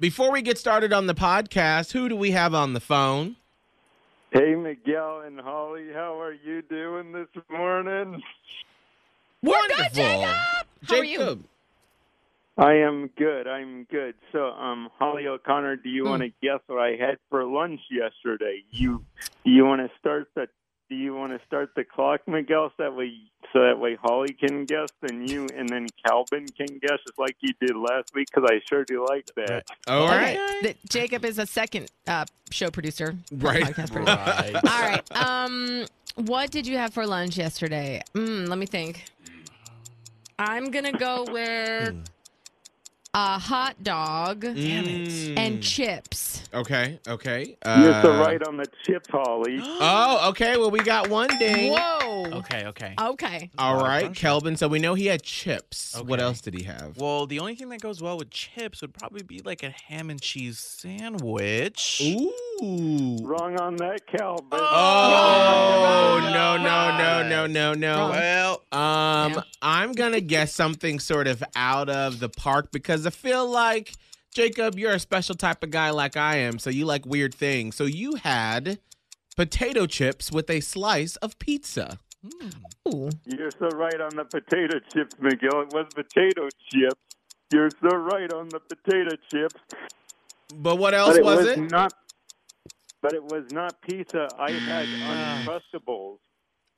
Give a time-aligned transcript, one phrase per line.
[0.00, 3.36] Before we get started on the podcast, who do we have on the phone?
[4.32, 8.22] Hey, Miguel and Holly, how are you doing this morning?
[9.42, 9.92] Wonderful.
[9.92, 10.66] Jacob!
[10.84, 11.18] How are you?
[11.18, 11.44] Jacob.
[12.56, 13.46] I am good.
[13.46, 14.14] I'm good.
[14.32, 16.10] So, um, Holly O'Connor, do you Hmm.
[16.10, 18.64] want to guess what I had for lunch yesterday?
[18.70, 19.04] You,
[19.44, 20.48] do you want to start the
[20.88, 23.12] Do you want to start the clock, Miguel, so that way
[23.52, 27.36] so that way Holly can guess, then you, and then Calvin can guess, just like
[27.40, 28.28] you did last week?
[28.32, 29.64] Because I sure do like that.
[29.86, 30.16] All Okay.
[30.38, 30.62] right.
[30.62, 33.16] That Jacob is a second uh, show producer.
[33.32, 33.62] Right.
[33.64, 34.16] Podcast producer.
[34.16, 34.54] Right.
[34.54, 35.16] All right.
[35.16, 35.86] Um,
[36.16, 38.02] what did you have for lunch yesterday?
[38.14, 39.04] Mm, let me think.
[40.38, 41.94] I'm gonna go with
[43.12, 45.36] a hot dog Mm.
[45.36, 46.44] and chips.
[46.54, 47.56] Okay, okay.
[47.66, 49.58] You're so Uh, right on the chips, Holly.
[49.80, 50.56] Oh, okay.
[50.56, 51.72] Well, we got one ding.
[51.72, 52.26] Whoa.
[52.40, 52.94] Okay, okay.
[53.00, 53.50] Okay.
[53.58, 54.56] All Wow, right, bunch of- Kelvin.
[54.56, 55.96] So we know he had chips.
[56.00, 56.96] What else did he have?
[56.96, 60.10] Well, the only thing that goes well with chips would probably be like a ham
[60.10, 62.00] and cheese sandwich.
[62.04, 63.16] Ooh.
[63.22, 64.46] Wrong on that, Calvin.
[64.52, 66.32] Oh Wrong.
[66.32, 68.08] no no no no no no.
[68.10, 69.42] Well, um, Yeah.
[69.62, 73.94] I'm gonna guess something sort of out of the park because I feel like
[74.32, 77.76] Jacob, you're a special type of guy like I am, so you like weird things.
[77.76, 78.78] So you had
[79.36, 81.98] potato chips with a slice of pizza.
[82.88, 83.10] Ooh.
[83.26, 85.62] You're so right on the potato chips, Miguel.
[85.62, 87.00] It was potato chips.
[87.52, 89.60] You're so right on the potato chips.
[90.54, 91.70] But what else but it was, was it?
[91.70, 91.92] not.
[93.02, 94.28] But it was not pizza.
[94.38, 95.44] I had Ah.
[95.46, 96.18] Uncrustables.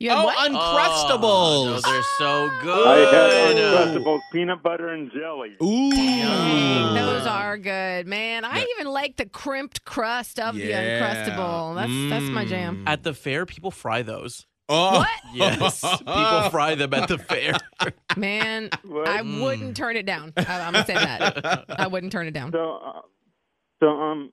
[0.03, 0.51] You had Oh, what?
[0.51, 1.23] Uncrustables.
[1.23, 2.87] Oh, those are so good.
[2.87, 5.55] I had Uncrustables, peanut butter and jelly.
[5.63, 5.91] Ooh.
[5.91, 8.43] Dang, those are good, man.
[8.43, 8.65] I Yeah.
[8.75, 11.75] even like the crimped crust of the Uncrustable.
[11.75, 12.83] That's that's my jam.
[12.83, 12.89] Mm.
[12.89, 14.45] At the fair, people fry those.
[14.67, 14.99] Oh.
[14.99, 15.07] What?
[15.33, 17.53] Yes, people fry them at the fair.
[18.17, 19.07] Man, What?
[19.07, 20.33] I wouldn't turn it down.
[20.35, 21.65] I, I'm gonna say that.
[21.69, 22.51] I wouldn't turn it down.
[22.51, 23.01] So, uh,
[23.79, 24.31] so um,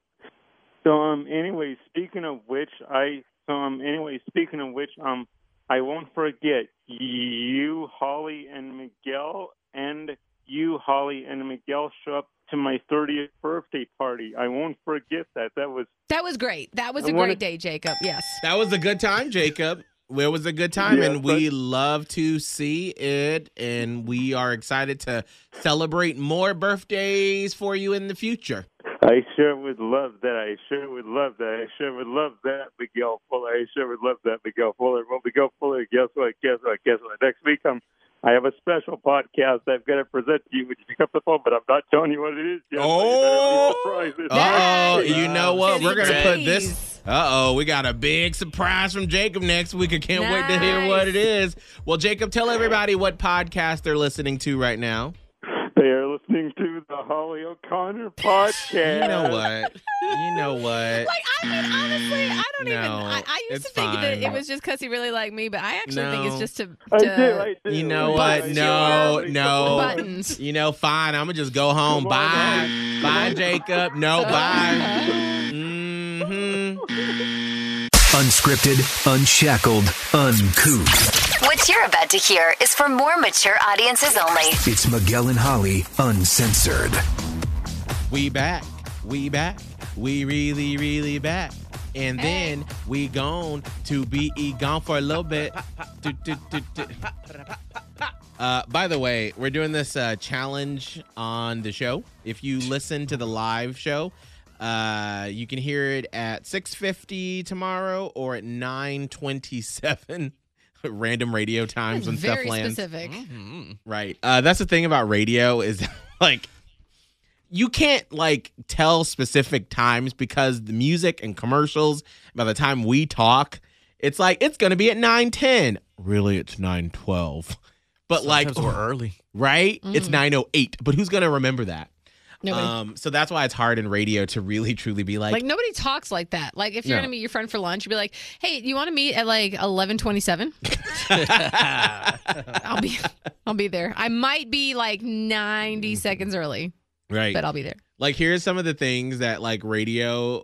[0.85, 1.27] so um.
[1.31, 3.81] Anyway, speaking of which, I so um.
[3.81, 5.27] Anyway, speaking of which, um,
[5.71, 10.11] I won't forget you, Holly, and Miguel, and
[10.47, 14.33] you, Holly, and Miguel show up to my 30th birthday party.
[14.37, 15.53] I won't forget that.
[15.57, 16.75] That was That was great.
[16.75, 17.95] That was I a wanna- great day, Jacob.
[18.03, 18.25] Yes.
[18.43, 19.85] That was a good time, Jacob.
[20.11, 23.49] It was a good time, Yeah, and we love to see it.
[23.57, 28.67] And we are excited to celebrate more birthdays for you in the future.
[29.03, 30.37] I sure would love that.
[30.37, 31.65] I sure would love that.
[31.65, 33.49] I sure would love that, Miguel Fuller.
[33.51, 35.05] I sure would love that, Miguel Fuller.
[35.11, 36.35] Well, Miguel Fuller, guess what?
[36.43, 36.79] Guess what?
[36.85, 37.17] Guess what?
[37.23, 37.81] Next week, I'm,
[38.23, 40.67] I have a special podcast I've got to present to you.
[40.69, 41.39] Would you pick up the phone?
[41.43, 42.81] But I'm not telling you what it is yet.
[42.83, 43.69] so Oh.
[43.69, 44.31] you better be surprised.
[44.33, 45.83] Uh oh, you know what?
[45.83, 47.01] We're gonna put this.
[47.07, 49.95] Uh oh, we got a big surprise from Jacob next week.
[49.95, 51.57] I can't wait to hear what it is.
[51.87, 55.15] Well, Jacob, tell everybody what podcast they're listening to right now.
[56.31, 58.73] They are listening to the Holly O'Connor podcast.
[59.03, 59.73] You know what?
[60.03, 61.07] You know what?
[61.07, 62.83] Like I mean, honestly, I don't even.
[62.83, 64.23] No, I, I used it's to think that fine.
[64.23, 66.77] it was just because he really liked me, but I actually think it's just to.
[66.93, 67.39] I to do.
[67.39, 67.75] I do.
[67.75, 68.51] You know I what?
[68.51, 69.77] No, no.
[69.79, 70.39] Buttons.
[70.39, 71.15] You know, fine.
[71.15, 72.05] I'm gonna just go home.
[72.05, 73.03] Come on, Bye, man.
[73.03, 73.95] bye, Jacob.
[73.97, 75.09] No, bye.
[75.51, 76.77] hmm
[78.13, 81.20] Unscripted, unshackled, uncouth.
[81.61, 84.45] What you're about to hear is for more mature audiences only.
[84.65, 86.91] It's Miguel and Holly, uncensored.
[88.11, 88.65] We back.
[89.05, 89.61] We back.
[89.95, 91.53] We really, really back.
[91.95, 95.53] And then we gone to be gone for a little bit.
[96.01, 96.87] Do, do, do, do.
[98.39, 102.05] Uh, by the way, we're doing this uh, challenge on the show.
[102.25, 104.13] If you listen to the live show,
[104.61, 110.33] uh, you can hear it at 6.50 tomorrow or at 9.27
[110.85, 112.75] random radio times when Very stuff lands.
[112.75, 113.11] specific.
[113.11, 113.79] Mhm.
[113.85, 114.19] Right.
[114.23, 115.87] Uh, that's the thing about radio is
[116.21, 116.49] like
[117.51, 122.03] you can't like tell specific times because the music and commercials
[122.35, 123.61] by the time we talk,
[123.99, 125.79] it's like it's gonna be at nine ten.
[125.99, 127.57] Really, it's nine twelve.
[128.09, 129.13] But like Sometimes we're early.
[129.35, 130.13] right, it's Mm.
[130.13, 130.77] nine oh eight.
[130.83, 131.91] But who's gonna remember that?
[132.43, 132.67] Nobody.
[132.67, 135.73] Um, so that's why it's hard in radio to really truly be like, like nobody
[135.73, 136.57] talks like that.
[136.57, 137.03] Like if you're No.
[137.03, 139.27] gonna meet your friend for lunch, you'd be like, "Hey, you want to meet at
[139.27, 140.53] like 11:27?"
[142.65, 142.99] I'll be,
[143.47, 143.93] I'll be there.
[143.97, 146.73] I might be like 90 seconds early,
[147.11, 147.35] right.
[147.35, 147.77] but I'll be there.
[147.99, 150.43] like here's some of the things that like radio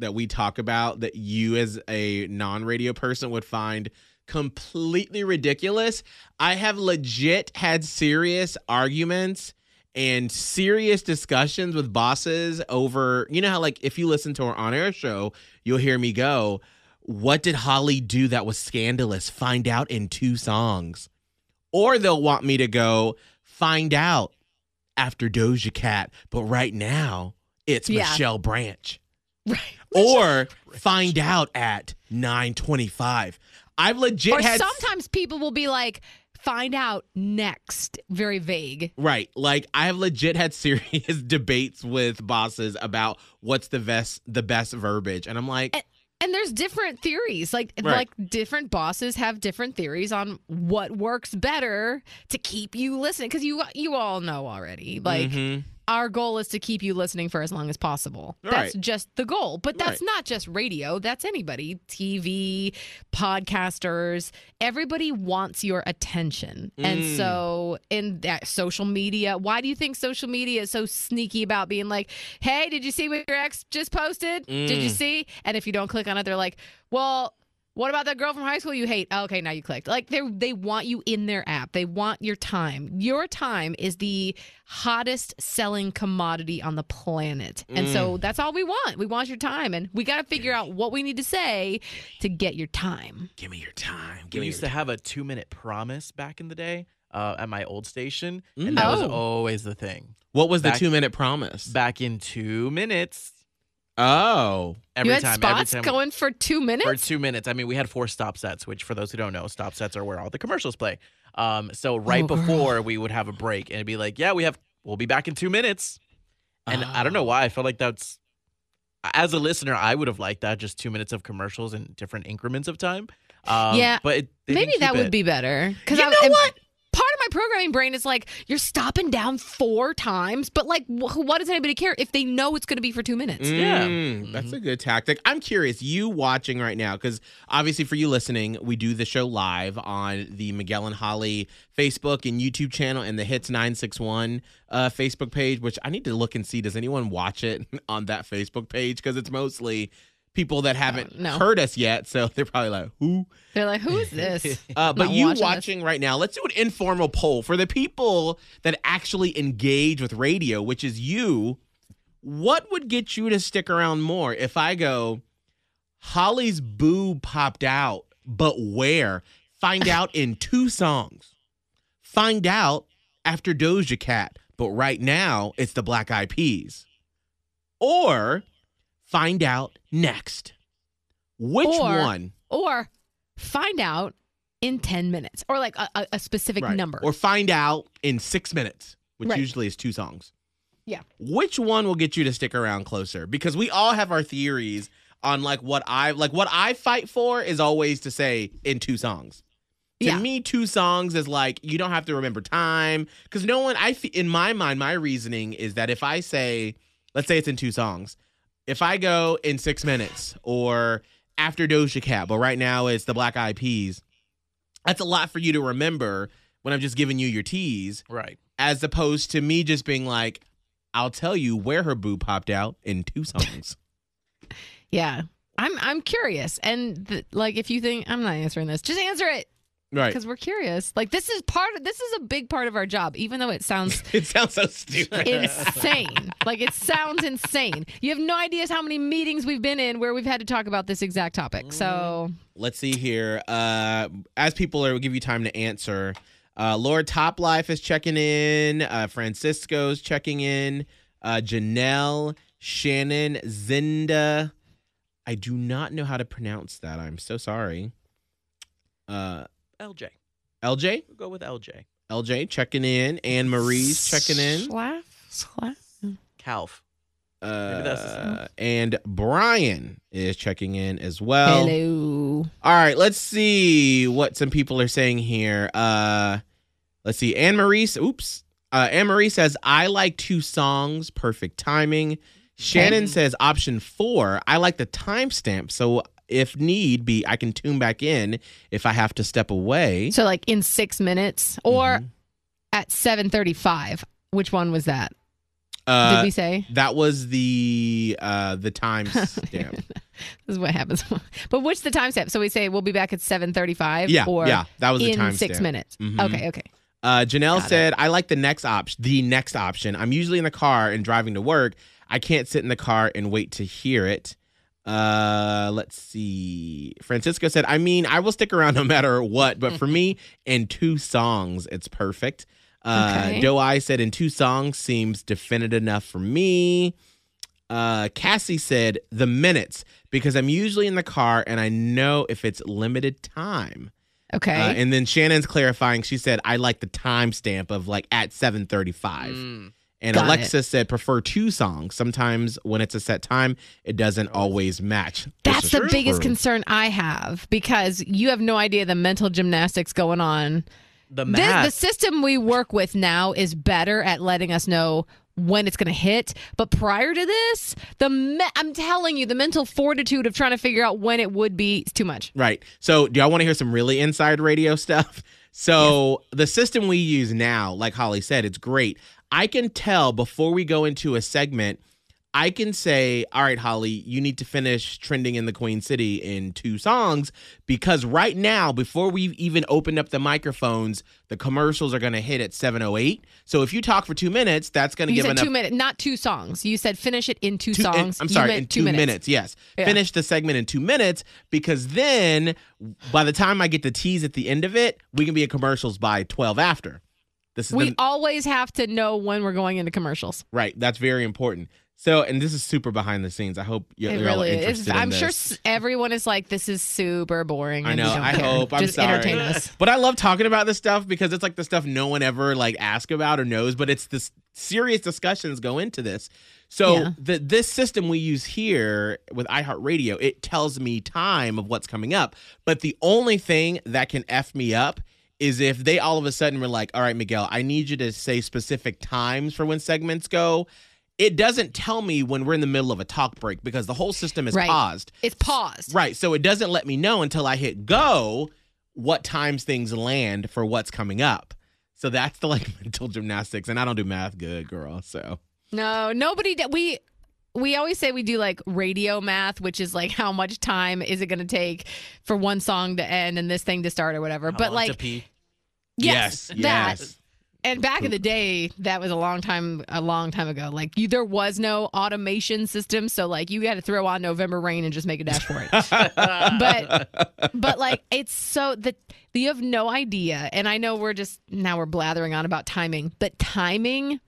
[0.00, 3.90] that we talk about that you as a non-radio person would find
[4.26, 6.02] completely ridiculous
[6.38, 9.54] i have legit had serious arguments
[9.98, 14.54] and serious discussions with bosses over you know how like if you listen to our
[14.54, 15.32] on-air show
[15.64, 16.60] you'll hear me go
[17.00, 21.08] what did holly do that was scandalous find out in two songs
[21.72, 24.32] or they'll want me to go find out
[24.96, 27.34] after Doja Cat, but right now
[27.66, 28.08] it's Yeah.
[28.10, 29.00] Michelle Branch.
[29.46, 29.60] Right.
[29.94, 33.38] Or find out at 925.
[33.78, 36.02] I've legit Or had sometimes people will be like,
[36.38, 37.98] find out next.
[38.10, 38.92] Very vague.
[38.96, 39.30] Right.
[39.36, 44.72] Like I have legit had serious debates with bosses about what's the best the best
[44.72, 45.26] verbiage.
[45.26, 45.76] And I'm like,
[46.20, 47.52] And there's different theories.
[47.52, 48.08] Like Right.
[48.18, 53.44] like different bosses have different theories on what works better to keep you listening cuz
[53.44, 55.00] you you all know already.
[55.00, 55.64] Like mhm.
[55.88, 58.36] Our goal is to keep you listening for as long as possible.
[58.42, 58.80] That's Right.
[58.80, 59.58] just the goal.
[59.58, 60.06] But that's Right.
[60.14, 62.72] not just radio, that's anybody, TV,
[63.10, 64.30] podcasters.
[64.60, 66.72] Everybody wants your attention.
[66.78, 67.16] And Mm.
[67.16, 71.68] so in that social media, why do you think social media is so sneaky about
[71.68, 74.46] being like, "Hey, did you see what your ex just posted?
[74.46, 74.94] Did you Mm.
[74.96, 76.56] see?" And if you don't click on it, they're like,
[76.90, 77.34] "Well,
[77.78, 79.08] what about that girl from high school you hate?
[79.10, 79.86] Oh, okay, now you clicked.
[79.88, 81.72] Like they they want you in their app.
[81.72, 82.90] They want your time.
[82.98, 84.34] Your time is the
[84.66, 87.64] hottest selling commodity on the planet.
[87.68, 88.20] And so Mm.
[88.20, 88.98] that's all we want.
[88.98, 91.80] We want your time and we got to figure out what we need to say
[92.20, 93.30] to get your time.
[93.36, 94.26] give me your time.
[94.30, 96.86] Give We me used your to have a two minute promise back in the day
[97.12, 98.68] uh, at my old station, Mm.
[98.68, 99.08] and that was Oh.
[99.10, 100.14] always the thing.
[100.32, 101.66] What was the 2 minute promise?
[101.66, 103.32] Back in two minutes,
[103.98, 104.76] oh.
[104.96, 106.88] every you had time, spots every time going for two minutes?
[106.88, 107.46] for two minutes.
[107.48, 109.96] I mean, we had four stop sets, which for those who don't know, stop sets
[109.96, 110.98] are where all the commercials play.
[111.34, 112.36] Um, so right Oh, girl.
[112.38, 115.06] before we would have a break, and it'd be like, "Yeah, we have, we'll be
[115.06, 115.98] back in two minutes."
[116.66, 117.24] And I don't know Oh.
[117.24, 118.18] why I felt like that's,
[119.14, 122.26] as a listener, I would have liked that just two minutes of commercials in different
[122.26, 123.08] increments of time.
[123.46, 125.12] Um, Yeah, but it, Maybe that keep would it.
[125.12, 125.74] be better.
[125.80, 126.54] Because You know what?
[127.30, 131.16] Part of my programming brain is like, you're stopping down four times, but like, wh-
[131.18, 133.48] why does anybody care if they know it's going to be for two minutes?
[133.48, 133.86] Yeah.
[133.86, 135.18] Mm, That's a good tactic.
[135.24, 139.26] I'm curious, you watching right now, because obviously for you listening, we do the show
[139.26, 144.88] live on the Miguel and Holly Facebook and YouTube channel and the Hits 961 uh,
[144.90, 146.60] Facebook page, which I need to look and see.
[146.60, 148.96] Does anyone watch it on that Facebook page?
[148.96, 149.90] Because it's mostly
[150.38, 151.36] people that haven't no.
[151.36, 152.06] heard us yet.
[152.06, 153.26] So they're probably like, who?
[153.54, 154.62] They're like, who is this?
[154.76, 158.38] Uh, but you watching watching, right now, let's do an informal poll for the people
[158.62, 161.58] that actually engage with radio, which is you.
[162.20, 165.22] What would get you to stick around more if I go,
[165.98, 169.24] Holly's boo popped out, but where?
[169.60, 171.34] Find out in two songs.
[172.00, 172.86] Find out
[173.24, 176.86] after Doja Cat, but right now it's the Black Eyed Peas.
[177.80, 178.44] Or
[179.08, 180.52] find out next.
[181.38, 182.32] Which Or- one?
[182.50, 182.88] or
[183.36, 184.14] find out
[184.60, 186.76] in 10 minutes or like a, a, specific Right.
[186.76, 186.98] number.
[187.02, 189.38] Or find out in six minutes, which Right.
[189.38, 190.32] usually is two songs.
[190.86, 191.02] Yeah.
[191.18, 193.26] Which one will get you to stick around closer?
[193.26, 194.88] Because we all have our theories
[195.22, 198.96] on like what I like what I fight for is always to say in two
[198.96, 199.42] songs.
[200.00, 200.18] To Yeah.
[200.18, 203.76] me, two songs is like you don't have to remember time because no one.
[203.76, 206.74] I in my mind, my reasoning is that if I say,
[207.14, 208.16] let's say it's in two songs,
[208.68, 211.02] if I go in six minutes or
[211.38, 214.02] after Doja Cat, but right now it's the Black Eyed Peas,
[214.84, 216.28] that's a lot for you to remember
[216.62, 218.04] when I'm just giving you your teas.
[218.10, 218.38] right.
[218.58, 220.40] as opposed to me just being like,
[220.92, 223.76] I'll tell you where her boo popped out in two songs.
[224.90, 225.22] yeah.
[225.56, 226.58] I'm I'm curious.
[226.62, 229.48] And th- like if you think I'm not answering this, just answer it
[229.92, 230.08] right.
[230.08, 230.92] because we're curious.
[230.96, 233.50] Like this is part of this is a big part of our job even though
[233.50, 235.26] it sounds It sounds so stupid.
[235.26, 236.32] insane.
[236.46, 237.86] Like it sounds insane.
[238.00, 240.66] You have no ideas how many meetings we've been in where we've had to talk
[240.66, 241.72] about this exact topic.
[241.72, 243.40] So Let's see here.
[243.46, 246.14] Uh, as people are, we'll give you time to answer.
[246.56, 248.82] Uh, Lord Top Life is checking in.
[248.82, 250.84] Uh, Francisco's checking in.
[251.22, 254.50] Uh, Janelle, Shannon, Zinda.
[255.24, 256.98] I do not know how to pronounce that.
[256.98, 257.92] I'm so sorry.
[259.06, 259.44] Uh,
[259.80, 260.08] LJ.
[260.62, 261.84] LJ, We'll go with LJ.
[262.10, 263.18] LJ checking in.
[263.18, 264.68] Anne Marie's checking in.
[264.68, 265.02] Schlaff?
[265.30, 266.16] Schlaff?
[266.38, 266.82] Calf.
[267.40, 271.66] Uh, and Brian is checking in as well.
[271.68, 272.44] Hello.
[272.62, 275.70] All right, let's see what some people are saying here.
[275.72, 276.38] Uh
[277.04, 277.36] let's see.
[277.36, 278.42] Anne Marie oops.
[278.72, 282.18] Uh Anne Marie says, I like two songs, perfect timing.
[282.56, 285.70] Shannon says option four, I like the timestamp.
[285.70, 288.38] So if need be, I can tune back in
[288.70, 290.10] if I have to step away.
[290.10, 292.08] So like in six minutes or Mhm.
[292.72, 294.04] at seven thirty five.
[294.30, 295.12] Which one was that?
[295.86, 296.66] Uh, Did we say?
[296.72, 299.82] that was the uh the timestamp.
[300.48, 301.04] This is what happens.
[301.50, 302.28] but what's the timestamp?
[302.32, 304.10] So we say we'll be back at seven thirty five.
[304.10, 305.62] yeah, Or yeah, that was the in six timestamp.
[305.62, 305.96] minutes.
[305.98, 306.20] Mhm.
[306.24, 306.48] Okay.
[306.48, 306.62] Okay.
[307.04, 307.68] Uh, Janelle Got it.
[307.68, 309.00] said, "I like the next option.
[309.00, 309.94] The next option.
[309.94, 311.74] I'm usually in the car and driving to work.
[312.10, 314.34] I can't sit in the car and wait to hear it."
[314.88, 316.94] Uh, let's see.
[317.02, 320.16] Francisco said, "I mean, I will stick around no matter what, but for me,
[320.46, 322.46] in two songs, it's perfect."
[322.84, 323.40] Uh, Okay.
[323.40, 326.94] Doe I said, "In two songs seems definite enough for me."
[327.68, 332.42] Uh, Cassie said the minutes because I'm usually in the car and I know if
[332.46, 333.90] it's limited time.
[334.32, 334.54] Okay.
[334.58, 336.00] Uh, and then Shannon's clarifying.
[336.02, 339.34] She said I like the timestamp of like at 7:35.
[339.34, 339.72] Mm.
[340.00, 341.94] And Got Alexa said prefer two songs.
[341.96, 345.26] Sometimes when it's a set time, it doesn't always match.
[345.42, 345.88] That's the true.
[345.90, 350.64] biggest concern I have because you have no idea the mental gymnastics going on.
[351.10, 351.64] The The, math.
[351.64, 355.86] the system we work with now is better at letting us know when it's going
[355.86, 356.32] to hit.
[356.56, 360.58] But prior to this, the me- I'm telling you, the mental fortitude of trying to
[360.58, 362.30] figure out when it would be is too much.
[362.36, 362.62] Right.
[362.78, 365.22] So, do y'all want to hear some really inside radio stuff?
[365.50, 368.98] So, the system we use now, like Holly said, it's great.
[369.30, 371.80] I can tell before we go into a segment,
[372.34, 376.16] I can say, all right, Holly, you need to finish trending in the Queen City
[376.16, 377.32] in two songs
[377.66, 382.20] because right now, before we've even opened up the microphones, the commercials are going to
[382.20, 383.22] hit at 7.08.
[383.46, 385.74] So if you talk for two minutes, that's going to give said enough two minutes,
[385.74, 386.66] not two songs.
[386.66, 388.20] You said finish it in two, two- in- songs.
[388.20, 389.26] I'm sorry, in two minutes.
[389.26, 389.86] Yes, Yeah.
[389.86, 392.54] finish the segment in two minutes because then
[393.10, 395.42] by the time I get the tease at the end of it, we can be
[395.42, 397.00] in commercials by twelve after.
[397.58, 400.44] This is We the, always have to know when we're going into commercials.
[400.52, 400.78] right.
[400.78, 401.68] That's very important.
[402.00, 403.58] So, and this is super behind the scenes.
[403.58, 404.88] I hope you- It you're all really is.
[404.88, 405.30] I'm sure
[405.64, 408.08] everyone is like, "This is super boring." I know.
[408.12, 408.44] I care.
[408.44, 408.72] hope.
[408.72, 409.14] I'm Just sorry.
[409.14, 409.72] entertain us.
[409.78, 412.54] But I love talking about this stuff because it's like the stuff no one ever
[412.54, 413.74] like ask about or knows.
[413.74, 416.28] But it's this serious discussions go into this.
[416.68, 417.10] So Yeah.
[417.18, 422.14] the this system we use here with iHeartRadio, it tells me time of what's coming
[422.14, 422.36] up.
[422.64, 425.00] But the only thing that can f me up
[425.40, 427.96] is if they all of a sudden were like, "All right, Miguel, I need you
[427.98, 430.66] to say specific times for when segments go."
[431.16, 433.94] It doesn't tell me when we're in the middle of a talk break because the
[433.94, 434.68] whole system is Right.
[434.68, 435.10] paused.
[435.20, 435.92] It's paused.
[435.92, 436.16] Right.
[436.16, 438.50] So it doesn't let me know until I hit go
[438.94, 441.54] what times things land for what's coming up.
[441.96, 443.68] So that's the like mental gymnastics.
[443.68, 445.02] And I don't do math good, girl.
[445.02, 445.40] So
[445.72, 446.54] No, nobody.
[446.70, 446.98] We
[447.54, 451.20] we always say we do like radio math, which is like how much time is
[451.20, 451.86] it going to take
[452.22, 454.50] for one song to end and this thing to start or whatever.
[454.50, 455.24] How but long to like, pee?
[455.96, 456.58] yes, that.
[456.58, 457.14] yes.
[457.64, 460.70] And back in the day, that was a long time, a long time ago.
[460.72, 464.60] Like you, there was no automation system, so like you had to throw on November
[464.60, 465.70] Rain and just make a dash for it.
[466.14, 468.96] but but like it's so that
[469.34, 470.48] you have no idea.
[470.52, 474.20] And I know we're just now we're blathering on about timing, but timing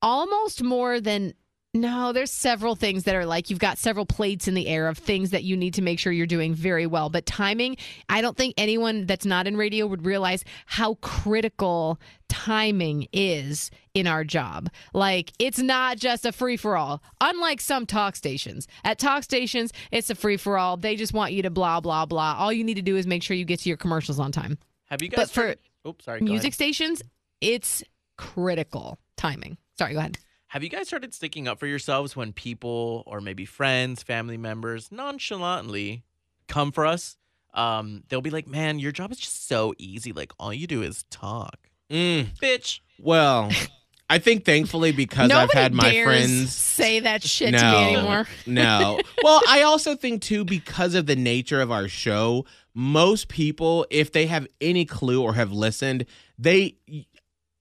[0.00, 1.34] almost more than
[1.72, 4.98] no, there's several things that are like you've got several plates in the air of
[4.98, 7.10] things that you need to make sure you're doing very well.
[7.10, 7.76] But timing,
[8.08, 14.08] I don't think anyone that's not in radio would realize how critical timing is in
[14.08, 14.68] our job.
[14.92, 17.02] Like it's not just a free for all.
[17.20, 18.66] Unlike some talk stations.
[18.82, 20.76] At talk stations, it's a free for all.
[20.76, 22.34] They just want you to blah blah blah.
[22.36, 24.58] All you need to do is make sure you get to your commercials on time.
[24.86, 26.18] Have you guys But for Oops, sorry.
[26.18, 26.54] go Music ahead.
[26.54, 27.02] stations,
[27.40, 27.84] it's
[28.18, 29.56] critical timing.
[29.78, 30.18] Sorry, go ahead.
[30.50, 34.90] Have you guys started sticking up for yourselves when people or maybe friends, family members
[34.90, 36.02] nonchalantly
[36.48, 37.16] come for us?
[37.54, 40.12] Um, they'll be like, "Man, your job is just so easy.
[40.12, 41.56] Like all you do is talk,
[41.88, 43.48] Mm, bitch." well,
[44.10, 47.70] I think thankfully because Nobody I've had my dares friends say that shit no, to
[47.70, 48.26] me anymore.
[48.44, 49.00] no.
[49.22, 54.10] Well, I also think too because of the nature of our show, most people, if
[54.10, 56.06] they have any clue or have listened,
[56.40, 56.74] they.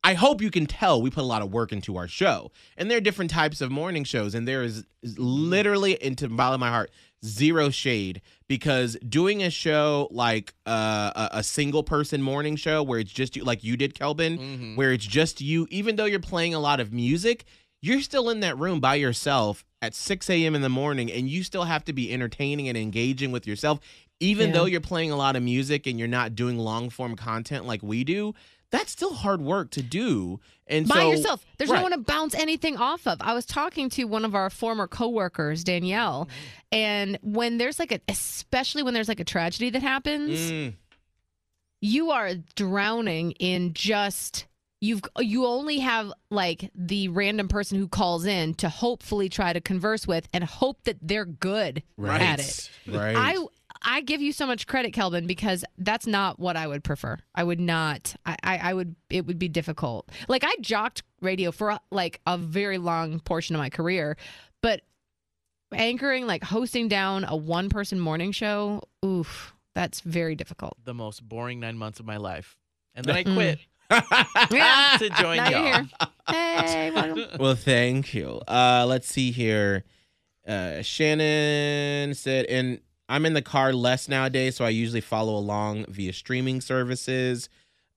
[0.04, 2.90] I hope you can tell we put a lot of work into our show, and
[2.90, 6.56] there are different types of morning shows, and there is is literally, into the bottom
[6.56, 6.92] of my heart,
[7.26, 13.00] zero shade because doing a show like uh, a, a single person morning show where
[13.00, 14.76] it's just you, like you did, Kelvin, Mhm.
[14.78, 17.46] where it's just you, even though you're playing a lot of music,
[17.82, 20.56] you're still in that room by yourself at 6 a.m.
[20.56, 23.80] in the morning, and you still have to be entertaining and engaging with yourself.
[24.22, 24.54] Even Yeah.
[24.56, 27.82] though you're playing a lot of music and you're not doing long form content like
[27.82, 28.34] we do,
[28.72, 30.40] that's still hard work to do.
[30.68, 31.46] And by so, yourself.
[31.58, 31.78] There's right.
[31.78, 33.18] no one to bounce anything off of.
[33.22, 36.30] I was talking to one of our former coworkers, Danielle,
[36.72, 40.74] and when there's like a, especially when there's like a tragedy that happens, Mm,
[41.82, 44.46] you are drowning in just
[44.82, 49.60] you've you only have like the random person who calls in to hopefully try to
[49.62, 52.70] converse with and hope that they're good right, at it.
[52.88, 53.16] right.
[53.16, 53.38] I
[53.82, 57.18] I give you so much credit, Kelvin, because that's not what I would prefer.
[57.34, 58.16] I would not.
[58.26, 58.96] I, I, I would.
[59.10, 60.10] It would be difficult.
[60.28, 64.18] Like I jocked radio for like a very long portion of my career,
[64.62, 64.82] but
[65.74, 70.74] anchoring, like hosting down a one-person morning show, oof, that's very difficult.
[70.84, 72.58] The most boring nine months of my life,
[72.96, 73.34] and then I Mm.
[73.36, 73.60] quit
[74.52, 74.98] Yeah.
[75.00, 75.74] to join Now you're y'all.
[75.74, 75.88] here.
[76.28, 77.26] Hey, welcome.
[77.40, 78.42] well, thank you.
[78.48, 79.84] Uh, let's see here.
[80.48, 85.86] Uh, Shannon said, and I'm in the car less nowadays, so I usually follow along
[85.90, 87.50] via streaming services.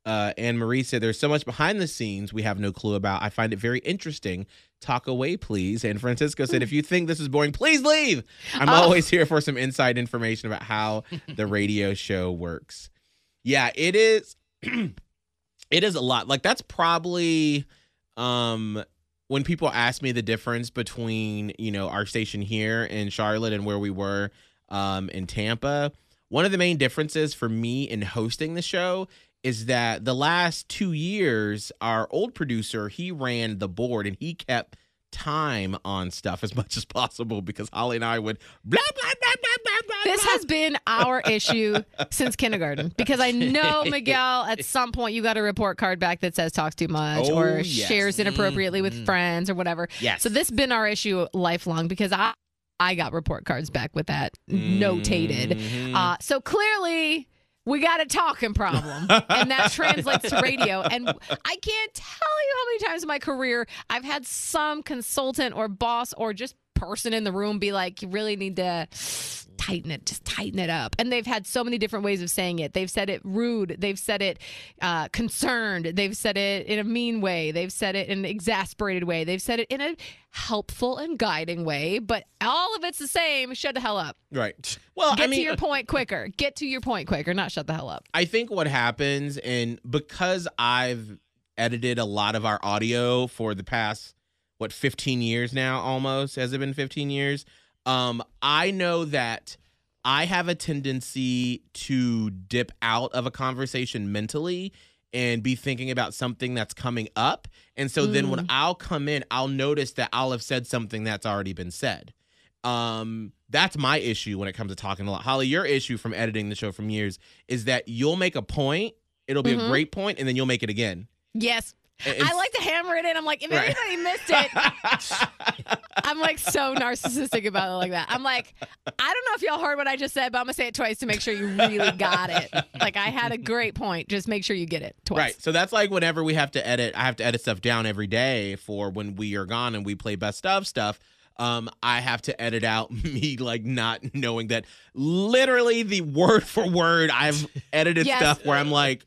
[0.04, 3.22] Uh, and Marie said, there's so much behind the scenes we have no clue about.
[3.22, 4.46] I find it very interesting
[4.80, 5.84] talk away, please.
[5.84, 8.24] And Francisco said, if you think this is boring, please leave.
[8.54, 8.72] I'm Oh.
[8.72, 11.04] always here for some inside information about how
[11.36, 12.90] the radio show works.
[13.44, 14.34] Yeah, it is.
[14.62, 16.26] it is a lot.
[16.28, 17.64] Like that's probably
[18.16, 18.82] um
[19.28, 23.64] when people ask me the difference between you know our station here in Charlotte and
[23.64, 24.30] where we were
[24.72, 25.92] um in Tampa.
[26.28, 29.06] One of the main differences for me in hosting the show
[29.44, 34.34] is that the last two years, our old producer he ran the board and he
[34.34, 34.76] kept
[35.10, 39.32] time on stuff as much as possible because Holly and I would blah blah blah
[39.42, 40.12] blah blah blah.
[40.12, 45.22] This has been our issue since kindergarten because I know Miguel at some point you
[45.22, 47.66] got a report card back that says talks too much Oh, or yes.
[47.88, 49.04] shares inappropriately with Mhm.
[49.04, 49.88] friends or whatever.
[50.00, 50.22] yes.
[50.22, 52.32] So this has been our issue lifelong because I
[52.80, 55.58] I got report cards back with that notated.
[55.60, 55.94] Mhm.
[55.94, 57.28] Uh, so clearly
[57.64, 60.80] we got a talking problem, and that translates to radio.
[60.80, 65.54] And I can't tell you how many times in my career I've had some consultant
[65.54, 68.88] or boss or just person in the room be like, "You really need to."
[69.58, 70.96] Tighten it, just tighten it up.
[70.98, 72.72] And they've had so many different ways of saying it.
[72.72, 73.76] They've said it rude.
[73.78, 74.40] They've said it
[74.80, 75.92] uh, concerned.
[75.94, 77.52] They've said it in a mean way.
[77.52, 79.22] They've said it in an exasperated way.
[79.22, 79.94] They've said it in a
[80.30, 82.00] helpful and guiding way.
[82.00, 83.54] But all of it's the same.
[83.54, 84.16] Shut the hell up.
[84.32, 84.78] right.
[84.96, 86.26] Well, Get I mean, to your point quicker.
[86.36, 88.04] Get to your point quicker, not shut the hell up.
[88.12, 91.18] I think what happens, and because I've
[91.56, 94.16] edited a lot of our audio for the past
[94.62, 97.44] what 15 years now, almost has it been 15 years?
[97.84, 99.56] Um, I know that
[100.04, 104.72] I have a tendency to dip out of a conversation mentally
[105.12, 107.48] and be thinking about something that's coming up.
[107.76, 111.26] And so then when I'll come in, I'll notice that I'll have said something that's
[111.26, 112.14] already been said.
[112.64, 115.22] Um, that's my issue when it comes to talking a lot.
[115.22, 118.94] Holly, your issue from editing the show from years is that you'll make a point,
[119.26, 119.66] it'll be Mhm.
[119.66, 121.08] a great point, and then you'll make it again.
[121.34, 121.74] Yes.
[122.06, 123.16] And- I like to hammer it in.
[123.16, 123.74] I'm like, if Right.
[123.76, 128.06] anybody missed it, I'm like so narcissistic about it like that.
[128.10, 130.54] I'm like, I don't know if y'all heard what I just said, but I'm gonna
[130.54, 132.52] say it twice to make sure you really got it.
[132.80, 134.08] Like I had a great point.
[134.08, 135.18] Just make sure you get it twice.
[135.18, 135.42] Right.
[135.42, 138.06] So that's like whenever we have to edit, I have to edit stuff down every
[138.06, 140.98] day for when we are gone and we play best of stuff.
[141.38, 146.68] Um, I have to edit out me like not knowing that literally the word for
[146.68, 148.18] word I've edited Yes.
[148.18, 149.04] stuff where I'm like,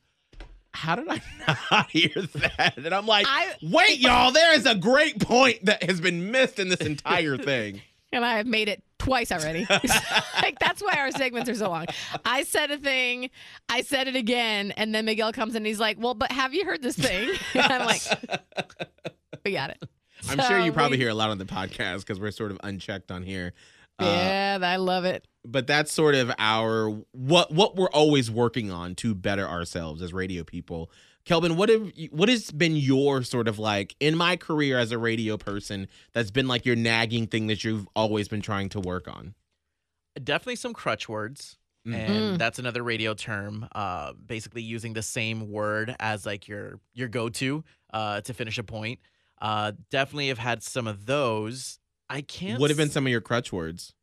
[0.76, 1.22] how did I
[1.72, 2.74] not hear that?
[2.78, 6.60] And I'm like, I wait, y'all, there is a great point that has been missed
[6.60, 7.82] in this entire thing.
[8.12, 9.68] and I have made it twice already.
[10.42, 11.86] like that's why our segments are so long.
[12.24, 13.30] I said a thing,
[13.70, 16.54] I said it again, and then Miguel comes in and he's like, Well, but have
[16.54, 17.30] you heard this thing?
[17.54, 18.02] And I'm like,
[19.46, 19.84] We got it.
[20.30, 22.60] I'm sure you probably we- hear a lot on the podcast because we're sort of
[22.64, 23.54] unchecked on here.
[24.00, 25.28] Uh, Yeah, I love it.
[25.46, 30.12] but that's sort of our what what we're always working on to better ourselves as
[30.14, 30.92] radio people.
[31.24, 34.98] Kelvin, what have what has been your sort of like in my career as a
[34.98, 39.08] radio person that's been like your nagging thing that you've always been trying to work
[39.08, 39.34] on?
[40.22, 41.58] Definitely some crutch words.
[41.88, 41.94] Mm.
[41.94, 42.38] And Mm.
[42.40, 47.64] that's another radio term, uh, basically using the same word as like your your go-to
[47.94, 49.00] uh, to finish a point.
[49.42, 51.80] Uh, definitely have had some of those.
[52.10, 52.60] I can't.
[52.60, 53.94] What have been some of your crutch words?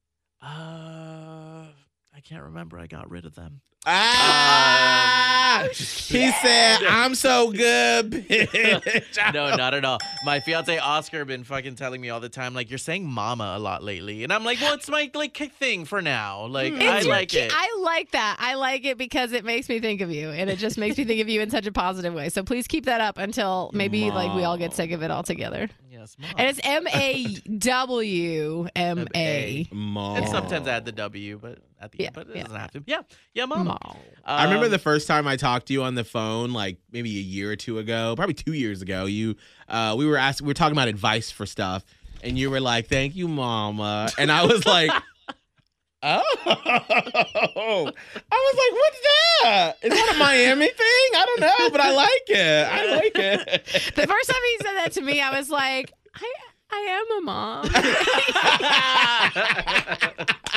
[0.40, 1.66] Uh,
[2.14, 2.78] I can't remember.
[2.78, 3.60] I got rid of them.
[3.84, 9.98] Ah, Um, he said, "I'm so good." bitch." no, not at all.
[10.24, 13.58] My fiance Oscar been fucking telling me all the time, like you're saying "mama" a
[13.58, 16.46] lot lately, and I'm like, well, it's my like kick thing for now.
[16.46, 17.50] Like I It's your like it.
[17.54, 18.36] I like that.
[18.38, 21.04] I like it because it makes me think of you, and it just makes me
[21.04, 22.28] think of you in such a positive way.
[22.28, 25.68] So please keep that up until maybe like we all get sick of it altogether.
[25.90, 26.30] yes, mom.
[26.36, 27.24] And it's M A
[27.58, 29.68] W M A.
[29.72, 30.16] Mom.
[30.18, 32.42] And sometimes I add the W, but at the Yeah, end, but it yeah.
[32.44, 32.82] doesn't have to.
[32.86, 33.02] Yeah,
[33.34, 33.76] yeah, mom.
[34.24, 37.10] I remember Um, the first time I talked to you on the phone, like maybe
[37.18, 39.06] a year or two ago, probably two years ago.
[39.06, 39.36] You,
[39.68, 41.84] uh, we were asking, we were talking about advice for stuff,
[42.22, 44.90] and you were like, "Thank you, Mama," and I was like,
[46.02, 47.92] "Oh," I
[48.30, 49.00] was like, "What's
[49.42, 49.72] that?
[49.82, 50.76] Is that a Miami thing?
[51.16, 52.68] I don't know, but I like it.
[52.70, 56.32] I like it." The first time he said that to me, I was like, I
[56.70, 57.64] I am a mom.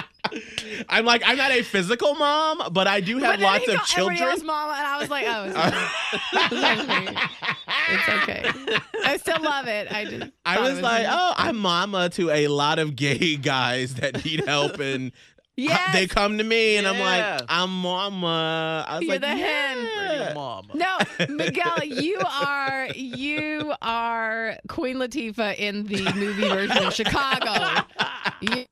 [0.89, 3.89] I'm like, I'm not a physical mom, but I do have But lots of called
[3.97, 4.29] everybody children.
[4.31, 5.55] else mama, and I was like, oh, it's,
[7.89, 8.79] it's okay.
[9.03, 9.91] I still love it.
[9.91, 11.17] I just I thought it was like, funny.
[11.19, 15.11] oh, I'm mama to a lot of gay guys that need help, and
[15.55, 15.93] yes.
[15.93, 18.85] they come to me, and I'm like, I'm mama.
[18.88, 19.77] I was You're like, the hen.
[19.77, 20.33] yeah.
[20.33, 20.69] mom.
[20.73, 20.97] No,
[21.29, 27.83] Miguel, you are you are Queen Latifah in the movie version of Chicago.
[28.41, 28.65] You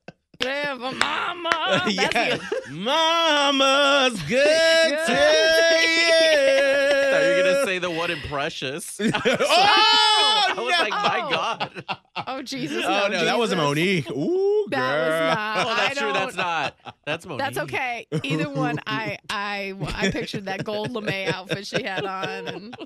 [0.48, 1.82] have a mama.
[1.96, 2.34] That's yeah.
[2.68, 2.74] you.
[2.76, 5.06] Mama's good Good.
[5.06, 9.00] to I thought you were gonna say the one in Precious.
[9.00, 10.78] oh, I was oh, no.
[10.82, 11.30] like, my Oh.
[11.30, 11.84] God.
[12.26, 12.84] Oh Jesus!
[12.86, 14.10] Oh no, that wasn't Jesus.
[14.10, 14.16] Mo'Nique.
[14.16, 15.66] Ooh, That was not.
[15.66, 16.12] Oh, that's I true.
[16.12, 16.76] That's don't- not.
[17.04, 17.38] That's Mo'Nique.
[17.38, 18.06] That's okay.
[18.22, 22.76] Either one, I I I pictured that gold lame outfit she had on, and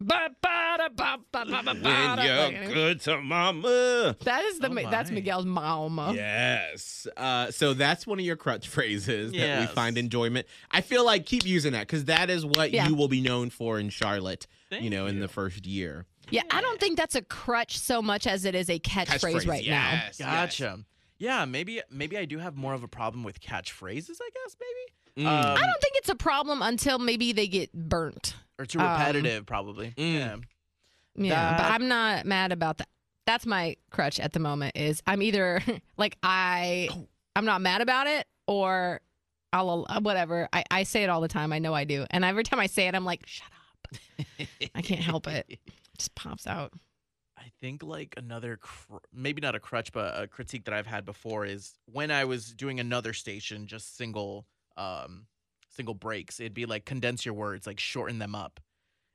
[0.00, 1.72] ba ba da ba ba ba ba ba.
[1.74, 2.48] When da.
[2.48, 4.14] you're good to mama.
[4.24, 5.14] That is the Oh, Ma- that's my.
[5.14, 6.12] Miguel's mama.
[6.14, 7.06] Yes.
[7.16, 10.46] Uh, so that's one of your crutch phrases that we find enjoyment.
[10.70, 12.88] I feel like keep using that because that is what Yeah.
[12.88, 14.46] you will be known for in Charlotte.
[14.70, 15.20] you Thank know, in you.
[15.22, 16.06] the first year.
[16.30, 19.64] Yeah, I don't think that's a crutch so much as it is a catchphrase, right
[19.64, 19.90] now.
[19.92, 20.28] yes, yes.
[20.28, 20.80] Gotcha.
[21.18, 24.16] Yeah, maybe maybe I do have more of a problem with catchphrases.
[24.20, 24.92] I guess maybe.
[25.16, 25.26] Mm.
[25.26, 28.34] Um, I don't think it's a problem until maybe they get burnt.
[28.58, 29.92] or too um, repetitive, probably.
[29.96, 30.14] Mm.
[30.18, 30.36] Yeah.
[31.18, 32.88] Yeah, but I'm not mad about that.
[33.26, 34.76] That's my crutch at the moment.
[34.76, 35.62] Is I'm either
[35.96, 36.88] like I
[37.34, 39.00] I'm not mad about it or
[39.52, 40.48] I'll whatever.
[40.52, 41.52] I, I say it all the time.
[41.52, 44.16] I know I do, and every time I say it, I'm like, shut up.
[44.74, 45.46] I can't help it.
[45.96, 46.74] It just pops out.
[47.38, 51.06] I think like another, cr- maybe not a crutch, but a critique that I've had
[51.06, 54.44] before is when I was doing another station, just single,
[54.76, 55.26] um,
[55.70, 56.40] single breaks.
[56.40, 58.60] It'd be like condense your words, like shorten them up,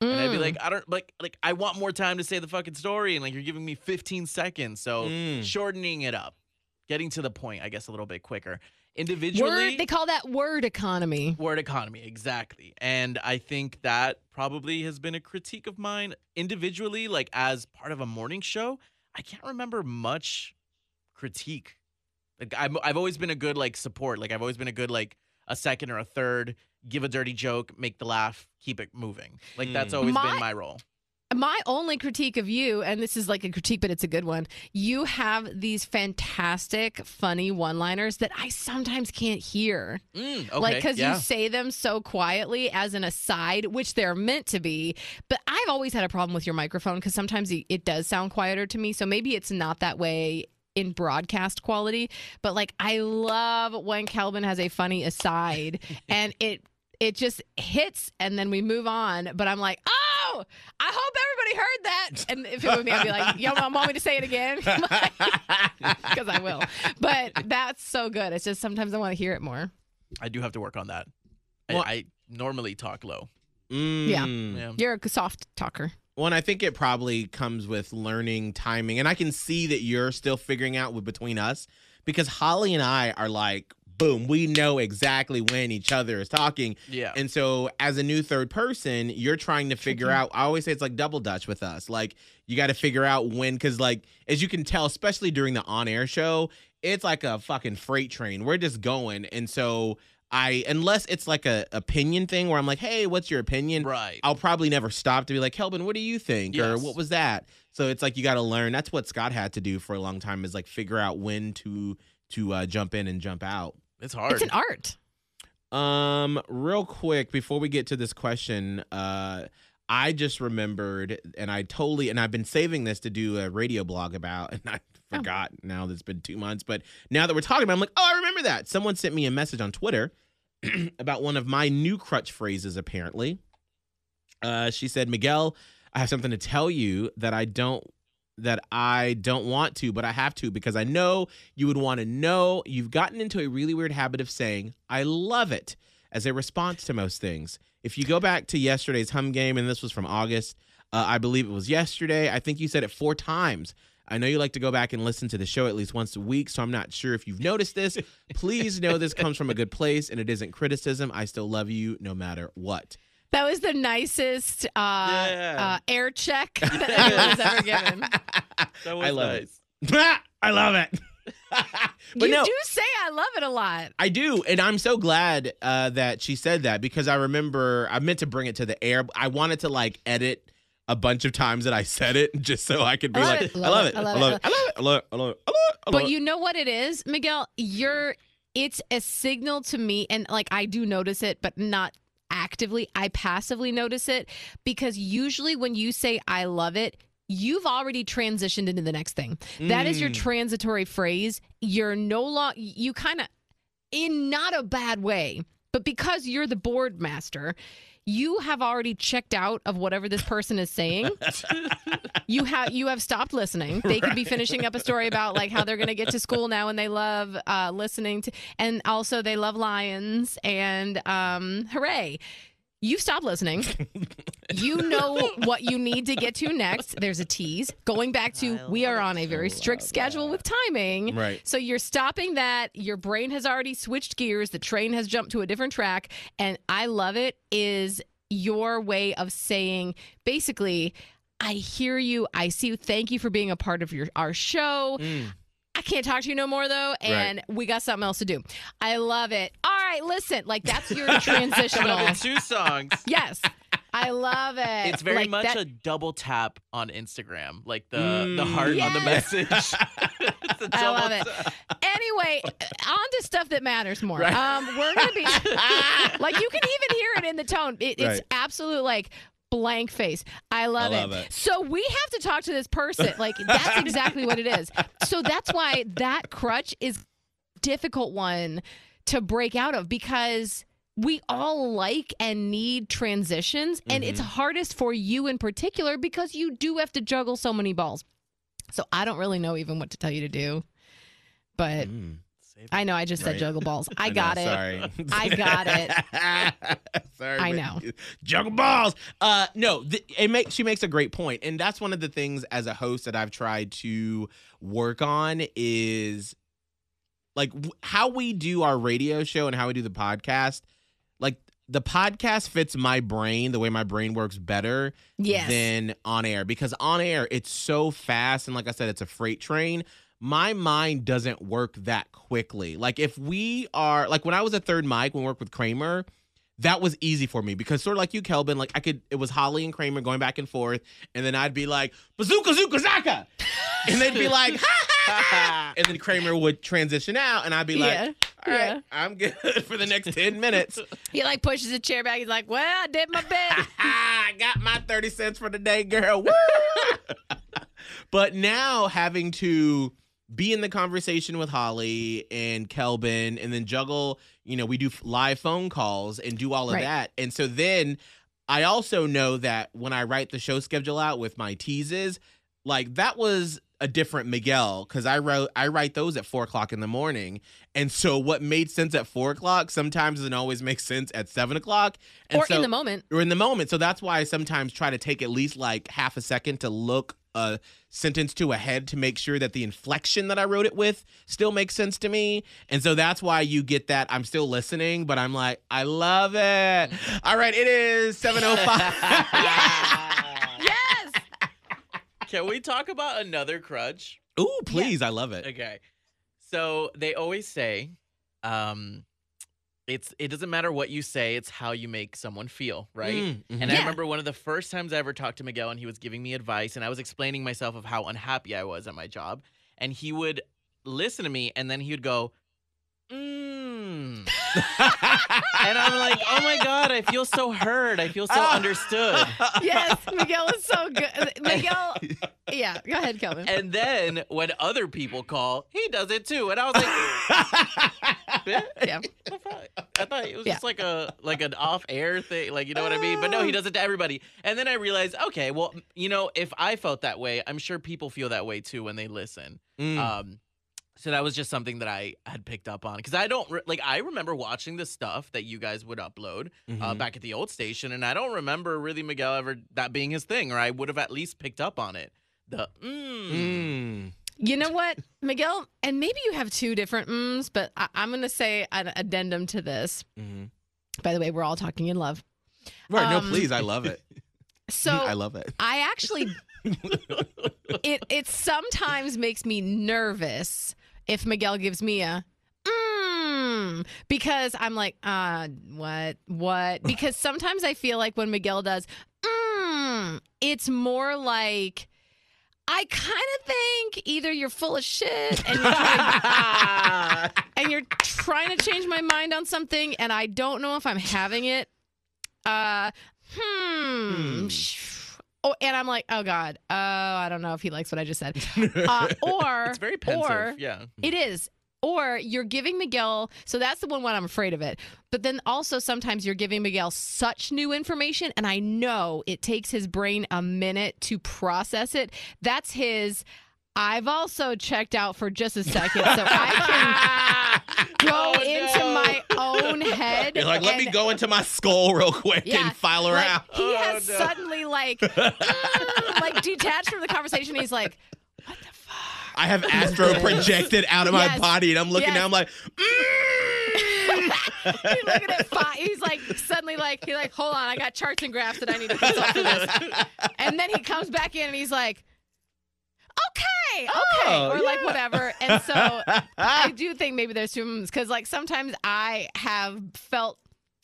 [0.01, 0.41] and I'd be Mm.
[0.41, 3.23] like, I don't like, like I want more time to say the fucking story, and
[3.23, 5.43] like you're giving me 15 seconds, so Mm.
[5.43, 6.35] shortening it up,
[6.87, 8.59] getting to the point, I guess, a little bit quicker.
[8.93, 9.77] Individually, word.
[9.77, 11.37] They call that word economy.
[11.39, 12.73] Word economy, exactly.
[12.79, 17.93] And I think that probably has been a critique of mine individually, like as part
[17.93, 18.79] of a morning show.
[19.15, 20.53] I can't remember much
[21.13, 21.77] critique.
[22.39, 24.19] Like I'm, I've always been a good like support.
[24.19, 25.15] Like I've always been a good like
[25.51, 26.55] a second or a third,
[26.87, 29.39] give a dirty joke, make the laugh, keep it moving.
[29.57, 29.97] Like that's Mm.
[29.97, 30.79] always My- been my role.
[31.33, 34.25] My only critique of you, and this is like a critique, but it's a good
[34.25, 34.47] one.
[34.73, 40.01] You have these fantastic, funny one-liners that I sometimes can't hear.
[40.13, 41.13] Mm, okay, like because yeah.
[41.15, 44.95] you say them so quietly as an aside which they're meant to be
[45.29, 48.65] but i've always had a problem with your microphone because sometimes it does sound quieter
[48.65, 52.09] to me so maybe it's not that way in broadcast quality
[52.41, 55.79] but like i love when Calvin has a funny aside
[56.09, 56.61] and it
[56.99, 60.43] it just hits and then we move on but i'm like oh
[60.79, 63.73] i hope everybody heard that and if it was me i'd be like yo mom
[63.73, 64.57] want me to say it again
[65.77, 66.61] because i will
[66.99, 69.71] but that's so good it's just sometimes i want to hear it more
[70.19, 71.07] I do have to work on that.
[71.69, 73.29] Well- I, I normally talk low.
[73.71, 74.07] Mm.
[74.57, 74.73] Yeah.
[74.77, 75.93] You're a soft talker.
[76.21, 78.99] Well, and I think it probably comes with learning timing.
[78.99, 81.65] And I can see that you're still figuring out with between us
[82.05, 86.75] because Holly and I are like, boom, we know exactly when each other is talking.
[86.87, 87.11] Yeah.
[87.15, 90.15] And so as a new third person, you're trying to figure mm-hmm.
[90.15, 91.89] out I always say it's like double dutch with us.
[91.89, 92.13] Like
[92.45, 95.63] you got to figure out when cuz like as you can tell especially during the
[95.63, 96.51] on-air show,
[96.83, 98.45] it's like a fucking freight train.
[98.45, 99.25] We're just going.
[99.25, 99.97] And so
[100.31, 104.19] I unless it's like a opinion thing where I'm like, "Hey, what's your opinion?" right.
[104.23, 106.57] I'll probably never stop to be like, Kelvin, what do you think?
[106.57, 107.47] Or what was that?
[107.73, 108.71] So it's like you got to learn.
[108.71, 111.53] That's what Scott had to do for a long time is like figure out when
[111.55, 111.97] to
[112.31, 113.75] to uh, jump in and jump out.
[113.99, 114.33] it's hard.
[114.33, 114.97] It's an art.
[115.71, 119.45] Um, real quick before we get to this question, uh,
[119.93, 123.83] I just remembered, and I totally, and I've been saving this to do a radio
[123.83, 124.79] blog about, and I
[125.13, 125.17] Oh.
[125.17, 126.63] forgot now that it's been two months.
[126.63, 128.69] But now that we're talking about, it, I'm like, oh, I remember that.
[128.69, 130.13] Someone sent me a message on Twitter
[130.99, 132.77] about one of my new crutch phrases.
[132.77, 133.37] Apparently,
[134.41, 135.55] uh, she said, Miguel,
[135.93, 137.83] I have something to tell you that I don't.
[138.37, 141.99] That I don't want to, but I have to because I know you would want
[141.99, 142.63] to know.
[142.65, 145.75] You've gotten into a really weird habit of saying, I love it
[146.11, 147.59] as a response to most things.
[147.83, 150.57] If you go back to yesterday's hum game, and this was from August,
[150.93, 153.73] uh, I believe it was yesterday, I think you said it four times.
[154.07, 156.15] I know you like to go back and listen to the show at least once
[156.17, 157.97] a week, so I'm not sure if you've noticed this.
[158.33, 161.11] Please know this comes from a good place and it isn't criticism.
[161.13, 162.97] I still love you no matter what.
[163.31, 165.55] That was the nicest uh, Yeah.
[165.57, 167.99] uh, air check that anyone's ever given.
[168.83, 169.59] That was I love nice.
[169.83, 170.19] it.
[170.41, 170.99] I love it.
[171.49, 173.91] but you no, do say I love it a lot.
[173.99, 177.99] I do, and I'm so glad uh, that she said that because I remember I
[177.99, 179.05] meant to bring it to the air.
[179.15, 180.49] I wanted to like edit
[180.87, 183.41] a bunch of times that I said it just so I could be I like,
[183.41, 185.29] it, I love it, I love it, I love it, I love it, I love
[185.29, 187.47] it, I love it, But you know what it is, Miguel?
[187.57, 188.15] You're
[188.53, 191.93] it's a signal to me and like I do notice it, but not
[192.29, 192.89] actively.
[192.95, 194.29] I passively notice it
[194.63, 196.97] because usually when you say I love it,
[197.31, 199.37] you've already transitioned into the next thing.
[199.59, 200.15] That is your Mm.
[200.15, 201.39] transitory phrase.
[201.61, 203.27] You're no longer you kind of
[203.91, 205.41] in not a bad way,
[205.71, 207.55] but because you're the board master,
[208.05, 211.09] you have already checked out of whatever this person is saying.
[212.27, 213.81] you have you have stopped listening.
[213.83, 216.19] They could be finishing up a story about like how they're going to get to
[216.19, 221.67] school now and they love uh, listening to, and also they love lions and um,
[221.71, 222.17] hooray.
[222.81, 223.63] You stop listening.
[224.53, 226.99] you know what you need to get to next.
[226.99, 227.71] There's a tease.
[227.85, 231.15] Going back to, we are on a very strict schedule with timing.
[231.15, 231.39] Right.
[231.43, 232.75] So you're stopping that.
[232.75, 234.49] Your brain has already switched gears.
[234.49, 236.09] The train has jumped to a different track.
[236.39, 240.93] And I love it is your way of saying basically,
[241.39, 242.27] I hear you.
[242.33, 242.77] I see you.
[242.77, 244.97] Thank you for being a part of your our show.
[244.99, 245.33] Mm.
[245.75, 248.43] I can't talk to you no more though, and we got something else to do.
[248.81, 249.51] I love it.
[249.63, 251.89] All right, listen, like that's your transitional.
[251.97, 252.91] Another two songs.
[253.07, 253.41] yes,
[253.93, 254.93] I love it.
[254.93, 258.53] It's very Like, much that- a double tap on Instagram, like the the Mm.
[258.53, 259.47] heart on the message.
[260.43, 261.27] It's a I double love it.
[261.81, 264.23] Anyway, on to stuff that matters more.
[264.23, 267.77] Um, we're gonna be like you can even hear it in the tone.
[267.79, 268.21] It, it's Right.
[268.31, 269.09] absolute like
[269.51, 270.23] blank face.
[270.49, 271.31] I love, I love it.
[271.31, 273.13] So we have to talk to this person.
[273.19, 274.71] Like that's exactly what it is.
[275.05, 277.05] So that's why that crutch is
[277.61, 278.63] difficult one
[279.05, 280.65] to break out of because
[280.97, 286.55] we all like and need transitions and it's hardest for you in particular because you
[286.55, 288.03] do have to juggle so many balls.
[288.71, 290.63] So I don't really know even what to tell you to do.
[291.57, 292.17] But Mm.
[292.71, 293.39] I know I just said Right.
[293.39, 293.87] juggle balls.
[293.97, 294.43] I, know, got it.
[294.45, 294.83] Sorry.
[295.11, 297.01] I got it.
[297.17, 297.39] sorry.
[297.39, 297.79] I know.
[298.23, 298.95] Juggle balls.
[299.19, 301.15] Uh no, th- it makes she makes a great.
[301.43, 305.41] And that's one of the things as a host that I've tried to work on
[305.55, 306.35] is
[307.35, 310.61] like w- how we do our radio show and how we do the podcast.
[311.19, 311.37] Like
[311.69, 315.49] the podcast fits my brain the way my brain works better Yes.
[315.49, 319.05] than on air because on air it's so fast and like I said it's a
[319.05, 319.83] freight train.
[320.23, 322.77] My mind doesn't work that quickly.
[322.77, 325.49] Like if we are like when I was a third mic when we worked with
[325.49, 326.05] Kramer,
[326.59, 329.15] that was easy for me because sort of like you, Kelvin, like I could it
[329.15, 330.81] was Holly and Kramer going back and forth,
[331.15, 333.25] and then I'd be like bazooka zooka zaka,
[333.89, 337.65] and they'd be like ha ha ha, and then Kramer would transition out, and I'd
[337.65, 338.05] be like, Yeah,
[338.45, 338.79] all right, yeah.
[338.91, 339.33] I'm good
[339.65, 340.79] for the next ten minutes.
[341.11, 342.19] he like pushes a chair back.
[342.19, 345.83] He's like, "Well, I did my bit." I got my 30 cents for the day,
[345.83, 346.21] girl.
[346.23, 346.31] Woo!
[348.11, 349.91] but now having to
[350.33, 354.89] be in the conversation with Holly and Kelvin and then juggle, you know, we do
[355.03, 356.83] live phone calls and do all of Right.
[356.83, 357.11] that.
[357.17, 357.97] And so then
[358.47, 362.19] I also know that when I write the show schedule out with my teases,
[362.65, 366.71] like that was a different Miguel because I wrote I write those at four o'clock
[366.71, 367.41] in the morning,
[367.73, 371.57] and so what made sense at four o'clock sometimes doesn't always make sense at seven
[371.57, 371.97] o'clock.
[372.29, 373.05] And or so, in the moment.
[373.11, 373.71] or in the moment.
[373.71, 376.69] So that's why I sometimes try to take at least like half a second to
[376.69, 380.65] look a sentence to a head to make sure that the inflection that I wrote
[380.65, 382.43] it with still makes sense to me.
[382.69, 386.35] And so that's why you get that I'm still listening, but I'm like, I love
[386.35, 386.91] it.
[387.23, 388.95] All right, it is 705.
[390.63, 391.11] Yes.
[392.27, 394.21] Can we talk about another crutch?
[394.39, 395.01] Ooh, please.
[395.01, 395.45] I love it.
[395.47, 395.79] Okay.
[396.51, 397.91] So they always say,
[398.43, 399.03] um,
[399.93, 403.13] it's it doesn't matter what you say, it's how you make someone feel, right?
[403.13, 403.61] Mm, mhm.
[403.61, 405.85] And I remember one of the first times I ever talked to Miguel and he
[405.85, 408.95] was giving me advice and I was explaining myself of how unhappy I was at
[408.95, 409.43] my job.
[409.77, 410.41] And he would
[410.85, 412.31] listen to me and then he would go.
[414.79, 417.99] and I'm like, oh my God, I feel so heard.
[417.99, 418.55] I feel so Ah.
[418.55, 419.25] understood.
[419.61, 419.97] yes.
[420.13, 421.31] Miguel is so good.
[421.41, 421.95] Miguel.
[422.51, 422.77] Yeah.
[422.85, 423.47] Go ahead, Kelvin.
[423.47, 426.49] And then when other people call, he does it too.
[426.51, 428.99] And I was like, Yeah.
[429.31, 429.67] I thought,
[429.99, 430.53] I thought it was Yeah.
[430.53, 433.21] just like a like an off air thing, like you know what I mean.
[433.21, 434.21] But no, he does it to everybody.
[434.43, 437.79] And then I realized, okay, well, you know, if I felt that way, I'm sure
[437.79, 439.59] people feel that way too when they listen.
[439.79, 439.97] Mm.
[439.97, 440.39] Um,
[441.01, 443.61] so that was just something that I had picked up on because I don't re-
[443.65, 443.81] like.
[443.83, 446.97] I remember watching the stuff that you guys would upload uh, Mhm.
[446.97, 450.23] back at the old station, and I don't remember really Miguel ever that being his
[450.23, 452.11] thing, or I would have at least picked up on it.
[452.47, 453.31] The mm.
[453.31, 454.11] Mm.
[454.37, 455.67] You know what, Miguel?
[455.83, 459.45] And maybe you have two different mms, but I- I'm going to say an addendum
[459.47, 460.03] to this.
[460.19, 460.49] Mhm.
[461.03, 462.23] By the way, we're all talking in love.
[462.89, 463.09] Right.
[463.09, 463.51] No, Um, please.
[463.51, 464.01] I love it.
[464.69, 465.53] So I love it.
[465.59, 466.27] I actually
[467.83, 470.75] it it sometimes makes me nervous
[471.11, 472.23] if Miguel gives me a
[472.65, 476.83] mm, because I'm like, uh, what, what?
[476.91, 478.87] Because sometimes I feel like when Miguel does,
[479.23, 481.87] mm, it's more like.
[482.67, 488.55] I kind of think either you're full of shit and you're, trying, and you're trying
[488.55, 491.67] to change my mind on something, and I don't know if I'm having it.
[492.45, 492.91] Uh,
[493.35, 494.47] hmm.
[494.47, 494.47] Hmm.
[495.43, 498.03] Oh, and I'm like, oh god, oh, I don't know if he likes what I
[498.03, 498.37] just said.
[498.87, 500.29] Uh, or It's very pensive.
[500.29, 500.85] Or yeah.
[501.01, 501.49] it is.
[501.83, 504.79] Or you're giving Miguel, so that's the one when I'm afraid of it.
[505.11, 509.71] But then also sometimes you're giving Miguel such new information, and I know it takes
[509.71, 512.11] his brain a minute to process it.
[512.41, 513.23] That's his.
[513.75, 518.93] I've also checked out for just a second, so I can go Oh, into no.
[518.93, 520.35] my own head.
[520.35, 523.25] You're like, let me go into my skull real quick Yeah, and file her like,
[523.27, 523.43] out.
[523.53, 524.15] He Oh, has no.
[524.17, 527.55] suddenly like, mm, like detached from the conversation.
[527.55, 527.97] He's like,
[528.45, 528.95] what the fuck?
[529.35, 532.15] I have astro projected out of my body, and I'm looking Yes.
[532.17, 532.25] down.
[532.25, 534.31] I'm like, mm.
[534.63, 535.75] He's looking at five.
[535.75, 538.77] He's like suddenly like he's like, hold on, I got charts and graphs that I
[538.77, 539.69] need to consult for this.
[540.39, 542.03] And then he comes back in and he's like,
[543.29, 545.33] okay, okay, Oh, or like whatever.
[545.41, 546.01] And so
[546.37, 550.37] I do think maybe there's two moments because like sometimes I have felt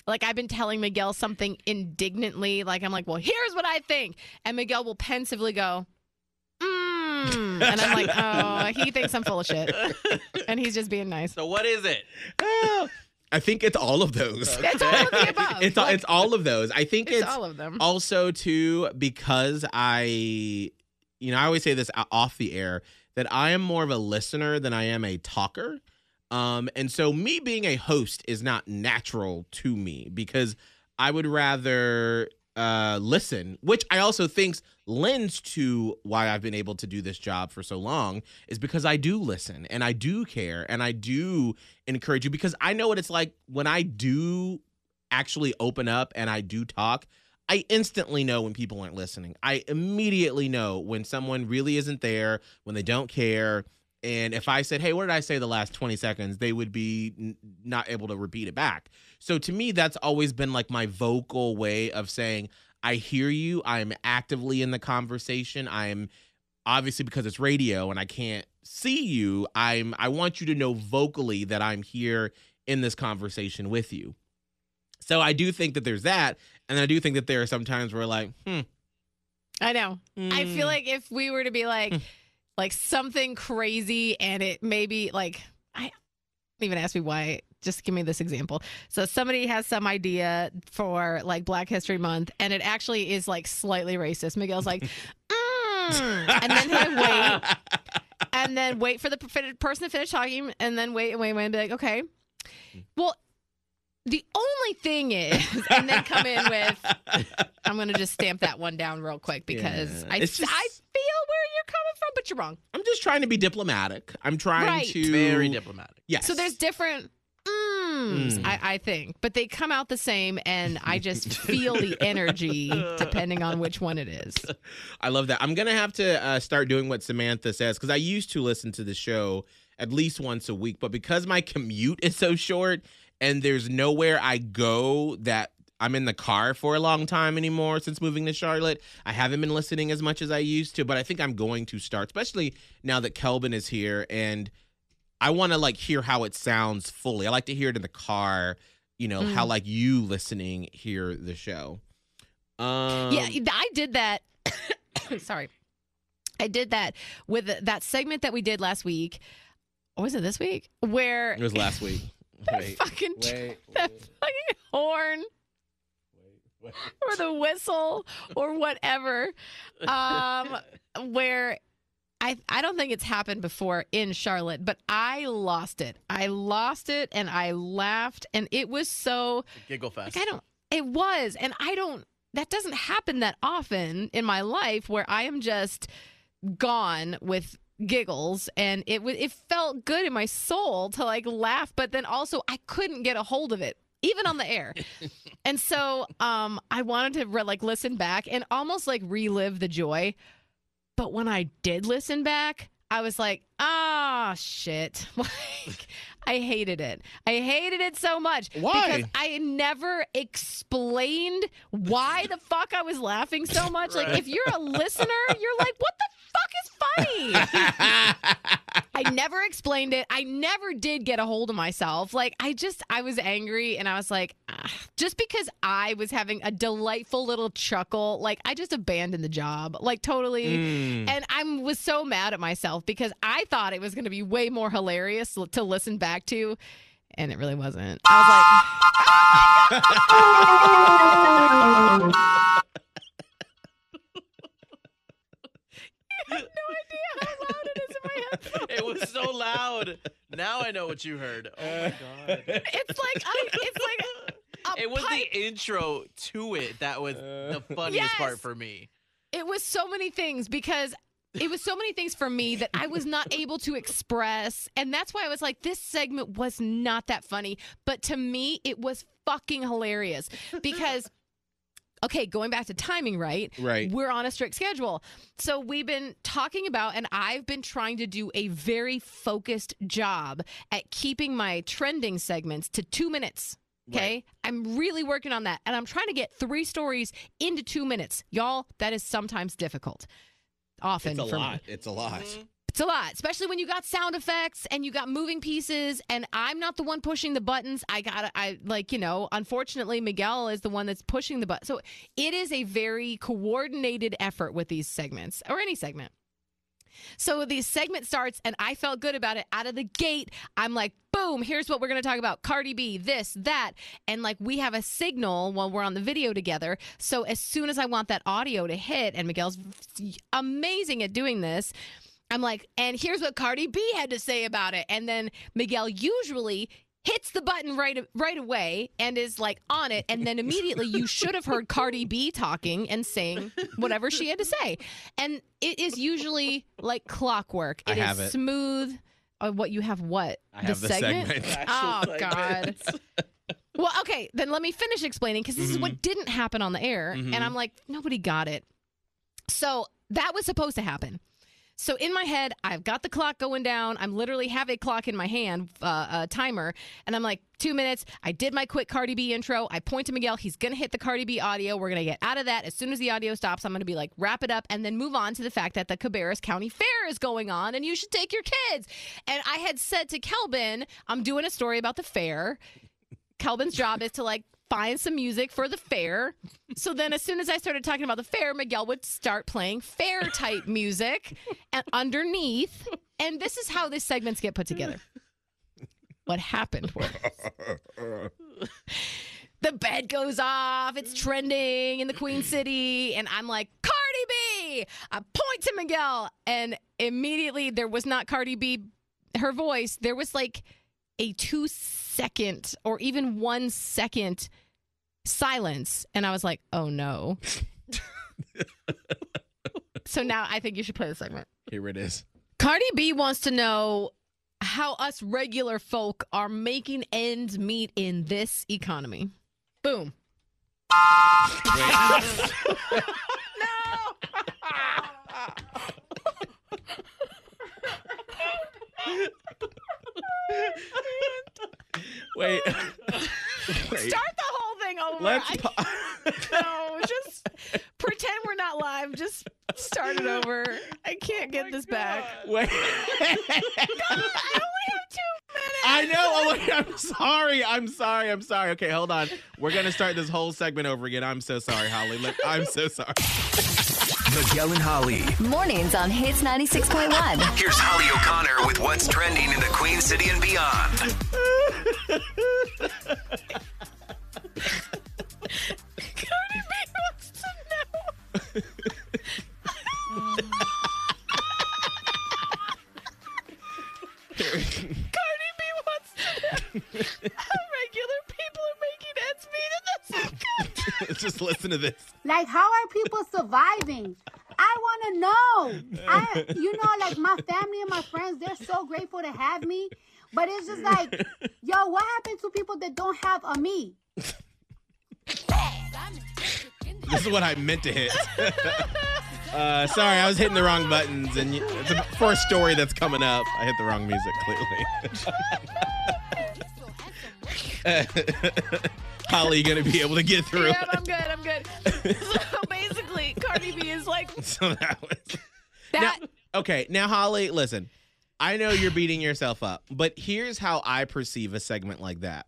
[0.08, 4.16] like I've been telling Miguel something indignantly, like I'm like, well, here's what I think,
[4.46, 5.86] and Miguel will pensively go.
[6.62, 7.62] Mm.
[7.62, 9.76] And I'm like, oh, he thinks I'm full of shit,
[10.48, 11.34] and he's just being nice.
[11.34, 12.04] So what is it?
[13.30, 14.58] I think it's all of those.
[14.62, 15.62] It's all of the above.
[15.62, 16.72] it's all, it's all of those.
[16.72, 17.78] I think it's it's, all of them.
[17.82, 20.72] also too because I,
[21.20, 22.82] you know, I always say this off the air
[23.16, 25.80] that I am more of a listener than I am a talker.
[26.30, 30.56] Um, and so me being a host is not natural to me because
[31.00, 36.76] I would rather uh, listen, which I also think lends to why I've been able
[36.76, 40.26] to do this job for so long is because I do listen and I do
[40.26, 41.54] care and I do
[41.86, 44.60] encourage you because I know what it's like when I do
[45.12, 47.06] actually open up and I do talk.
[47.50, 49.36] I instantly know when people aren't listening.
[49.42, 53.64] I immediately know when someone really isn't there, when they don't care.
[54.04, 56.72] And if I said, "Hey, what did I say the last 20 seconds?" they would
[56.72, 58.90] be n- not able to repeat it back.
[59.20, 62.50] So to me that's always been like my vocal way of saying,
[62.84, 63.62] "I hear you.
[63.66, 65.68] I am actively in the conversation.
[65.68, 66.10] I am
[66.66, 69.48] obviously because it's radio and I can't see you.
[69.56, 72.34] I'm I want you to know vocally that I'm here
[72.68, 74.16] in this conversation with you."
[75.00, 76.38] So I do think that there's that,
[76.70, 78.62] and I do think that there are some times where like, hmm,
[79.60, 80.00] I know.
[80.18, 81.94] I mm, feel like if we were to be like,
[82.58, 85.42] like something crazy, and it maybe like
[85.74, 85.92] I don't
[86.62, 87.42] even ask me why.
[87.64, 88.62] Just give me this example.
[88.88, 93.48] So somebody has some idea for like Black History Month, and it actually is like
[93.48, 94.38] slightly racist.
[94.38, 94.84] Miguel's like,
[95.30, 97.42] mm, and then wait,
[98.32, 101.38] and then wait for the person to finish talking, and then wait and wait and
[101.38, 102.04] wait and be like, okay,
[102.96, 103.16] well.
[104.08, 106.96] The only thing is, and then come in with,
[107.66, 110.08] I'm going to just stamp that one down real quick because Yeah.
[110.10, 112.58] I, just- I feel where you're coming from, but you're wrong.
[112.74, 114.14] I'm just trying to be diplomatic.
[114.24, 114.88] I'm trying Right.
[114.88, 115.98] to Very diplomatic.
[116.08, 116.26] Yes.
[116.26, 117.12] So there's different
[117.46, 117.54] mm,
[118.08, 118.46] Mm.
[118.46, 122.70] I, I think, but they come out the same, and I just feel the energy
[122.98, 124.36] depending on which one it is.
[125.02, 125.42] I love that.
[125.42, 128.72] I'm gonna have to uh, start doing what Samantha says because I used to listen
[128.74, 129.46] to the show
[129.80, 132.82] at least once a week, but because my commute is so short
[133.22, 137.80] and there's nowhere I go that I'm in the car for a long time anymore
[137.80, 140.86] since moving to Charlotte, I haven't been listening as much as I used to.
[140.86, 144.50] But I think I'm going to start, especially now that Kelvin is here and
[145.22, 147.28] I want to like hear how it sounds fully.
[147.28, 148.58] I like to hear it in the car.
[149.00, 149.50] You know how Mm.
[149.50, 151.80] like you listening hear the show.
[152.58, 154.24] Um, yeah, I did that.
[155.20, 155.50] Sorry.
[156.40, 156.96] I did that
[157.28, 159.20] with that segment that we did last week.
[159.96, 160.70] Or was it this week?
[160.82, 162.02] Where It was last week.
[162.46, 165.24] That Wait, fucking wait, that wait, fucking horn
[166.64, 169.30] or the whistle or whatever.
[169.88, 170.58] Um,
[171.12, 171.58] where
[172.20, 175.98] I I don't think it's happened before in Charlotte, but I lost it.
[176.10, 180.16] I lost it and I laughed and it was so Giggle fest.
[180.16, 184.42] like I don't it was and I don't that doesn't happen that often in my
[184.42, 185.88] life where I am just
[186.58, 191.72] gone with giggles and it was it felt good in my soul to like laugh
[191.76, 194.74] but then also I couldn't get a hold of it even on the air.
[195.46, 199.68] and so um I wanted to re- like listen back and almost like relive the
[199.68, 200.16] joy.
[200.96, 205.08] But when I did listen back, I was like, ah, shit.
[205.68, 205.88] Like,
[206.26, 207.02] I hated it.
[207.26, 208.50] I hated it so much.
[208.54, 208.88] Why?
[208.88, 213.96] Because I never explained why the fuck I was laughing so much.
[213.96, 217.34] Like, if you're a listener, you're like, what the fuck is funny?
[218.96, 220.06] I never explained it.
[220.10, 222.14] I never did get a hold of myself.
[222.14, 226.10] Like I just I was angry and I was like ah, just because I was
[226.12, 229.78] having a delightful little chuckle, like I just abandoned the job.
[229.80, 231.10] Like totally Mm.
[231.10, 234.24] and I was so mad at myself because I thought it was going to be
[234.24, 236.58] way more hilarious to listen back to
[237.16, 238.02] and it really wasn't.
[238.06, 238.28] I was
[239.80, 239.88] like
[246.30, 247.66] You have no idea how loud
[248.32, 248.80] it is in my headphones.
[248.80, 249.98] it was so loud.
[250.36, 251.50] Now I know what you heard.
[251.58, 252.44] Oh my uh, god.
[252.48, 254.34] It's like I, it's like
[254.78, 255.32] a It was pipe.
[255.32, 258.90] the intro to it that was uh, the funniest part for me.
[259.32, 260.94] It was so many things because
[261.34, 264.68] it was so many things for me that I was not able to express.
[264.76, 267.58] And that's why I was like, this segment was not that funny.
[267.86, 270.30] But to me, it was fucking hilarious
[270.62, 271.10] because.
[272.04, 273.52] Okay, going back to timing, right?
[273.60, 273.92] Right.
[273.92, 275.04] We're on a strict schedule.
[275.40, 280.42] So we've been talking about, and I've been trying to do a very focused job
[280.72, 283.58] at keeping my trending segments to two minutes.
[283.90, 284.24] Okay.
[284.44, 285.62] I'm really working on that.
[285.66, 288.24] And I'm trying to get three stories into two minutes.
[288.32, 290.06] Y'all, that is sometimes difficult.
[290.82, 291.54] Often It's a for lot.
[291.54, 291.60] me.
[291.74, 292.22] It's a lot.
[292.22, 292.42] Mm-hmm.
[292.78, 296.00] It's a lot, especially when you got sound effects and you got moving pieces.
[296.12, 297.84] And I'm not the one pushing the buttons.
[297.90, 301.66] I got I like, you know, unfortunately, Miguel is the one that's pushing the button.
[301.66, 301.80] So
[302.16, 306.12] it is a very coordinated effort with these segments or any segment.
[307.18, 310.30] So the segment starts, and I felt good about it out of the gate.
[310.56, 313.72] I'm like, boom, here's what we're going to talk about Cardi B, this, that.
[314.08, 316.78] And like, we have a signal while we're on the video together.
[317.00, 319.58] So as soon as I want that audio to hit, and Miguel's
[320.32, 321.74] amazing at doing this.
[322.30, 324.86] I'm like, and here's what Cardi B had to say about it.
[324.90, 326.70] And then Miguel usually
[327.04, 331.08] hits the button right right away and is like on it and then immediately you
[331.08, 334.78] should have heard Cardi B talking and saying whatever she had to say.
[335.18, 337.82] And it is usually like clockwork.
[337.88, 338.32] I It is have it.
[338.32, 338.98] smooth.
[339.40, 340.40] Uh, what you have what?
[340.54, 341.46] I have the segment.
[341.70, 342.76] Oh god.
[343.78, 345.82] Well, okay, then let me finish explaining because this is Mm-hmm.
[345.84, 347.12] what didn't happen on the air.
[347.12, 348.66] And I'm like, nobody got it.
[349.48, 351.20] So that was supposed to happen.
[351.80, 353.98] So in my head, I've got the clock going down.
[354.00, 356.74] I'm literally have a clock in my hand, uh, a timer,
[357.06, 358.04] and I'm like, two minutes.
[358.24, 359.68] I did my quick Cardi B intro.
[359.70, 360.38] I point to Miguel.
[360.38, 361.78] He's gonna hit the Cardi B audio.
[361.78, 363.64] We're gonna get out of that as soon as the audio stops.
[363.64, 365.88] I'm gonna be like, wrap it up, and then move on to the fact that
[365.88, 368.88] the Cabarrus County Fair is going on, and you should take your kids.
[369.28, 372.58] And I had said to Kelvin, I'm doing a story about the fair.
[373.38, 376.36] Kelvin's job is to like find some music for the fair.
[376.76, 379.82] So then, as soon as I started talking about the fair, Miguel would start playing
[379.82, 381.36] fair type music
[381.74, 382.88] and underneath.
[383.20, 384.98] And this is how these segments get put together.
[386.26, 387.10] What happened was
[389.62, 394.86] the bed goes off, it's trending in the Queen City, and I'm like, Cardi B!
[395.12, 398.84] I point to Miguel, and immediately there was not Cardi B,
[399.38, 400.64] her voice, there was like
[401.20, 404.50] a two second or even one second
[405.26, 406.06] silence.
[406.14, 407.38] And I was like, oh no.
[410.06, 411.48] so now I think you should play the segment.
[411.70, 412.26] Here it is.
[412.60, 414.12] Cardi B wants to know
[414.62, 419.30] how us regular folk are making ends meet in this economy.
[419.84, 420.14] Boom.
[432.36, 432.62] Wait.
[432.68, 434.00] Wait.
[434.00, 435.24] Start the whole thing over.
[435.24, 435.50] Let's.
[435.52, 435.74] I- Pa-
[436.52, 437.50] no, just
[437.98, 439.14] pretend we're not live.
[439.16, 440.66] Just start it over.
[441.06, 442.24] I can't get oh this back.
[442.46, 442.70] Wait.
[442.72, 442.82] I
[443.20, 443.38] only
[444.88, 445.84] have two minutes.
[445.86, 446.14] I know.
[446.18, 447.64] Oh, wait, I'm sorry.
[447.66, 448.32] I'm sorry.
[448.32, 448.72] I'm sorry.
[448.72, 449.30] Okay, hold on.
[449.60, 451.24] We're gonna start this whole segment over again.
[451.24, 452.18] I'm so sorry, Holly.
[452.20, 453.14] Look, I'm so sorry.
[454.36, 455.24] Miguel and Holly.
[455.40, 457.58] Mornings on Hits 96.1.
[457.58, 461.16] Here's Holly O'Connor with what's trending in the Queen City and beyond.
[481.68, 481.94] listen to this.
[482.24, 484.16] Like, how are people surviving?
[484.60, 485.72] I want to know.
[486.10, 489.90] I, you know, like my family and my friends, they're so grateful to have me.
[490.34, 491.14] But it's just like,
[491.62, 493.96] yo, what happened to people that don't have a me?
[497.10, 498.12] This is what I meant to hit.
[499.54, 502.76] uh, sorry, I was hitting the wrong buttons, and you, it's a, for a story
[502.76, 503.46] that's coming up.
[503.58, 504.86] I hit the wrong music clearly.
[509.30, 510.68] Holly, gonna be able to get through?
[510.68, 511.14] Yeah, I'm good.
[511.14, 512.16] I'm good.
[512.18, 515.38] So basically, Cardi B is like so that was.
[515.92, 516.20] that.
[516.22, 517.90] Now, okay, now Holly, listen.
[518.40, 522.46] I know you're beating yourself up, but here's how I perceive a segment like that.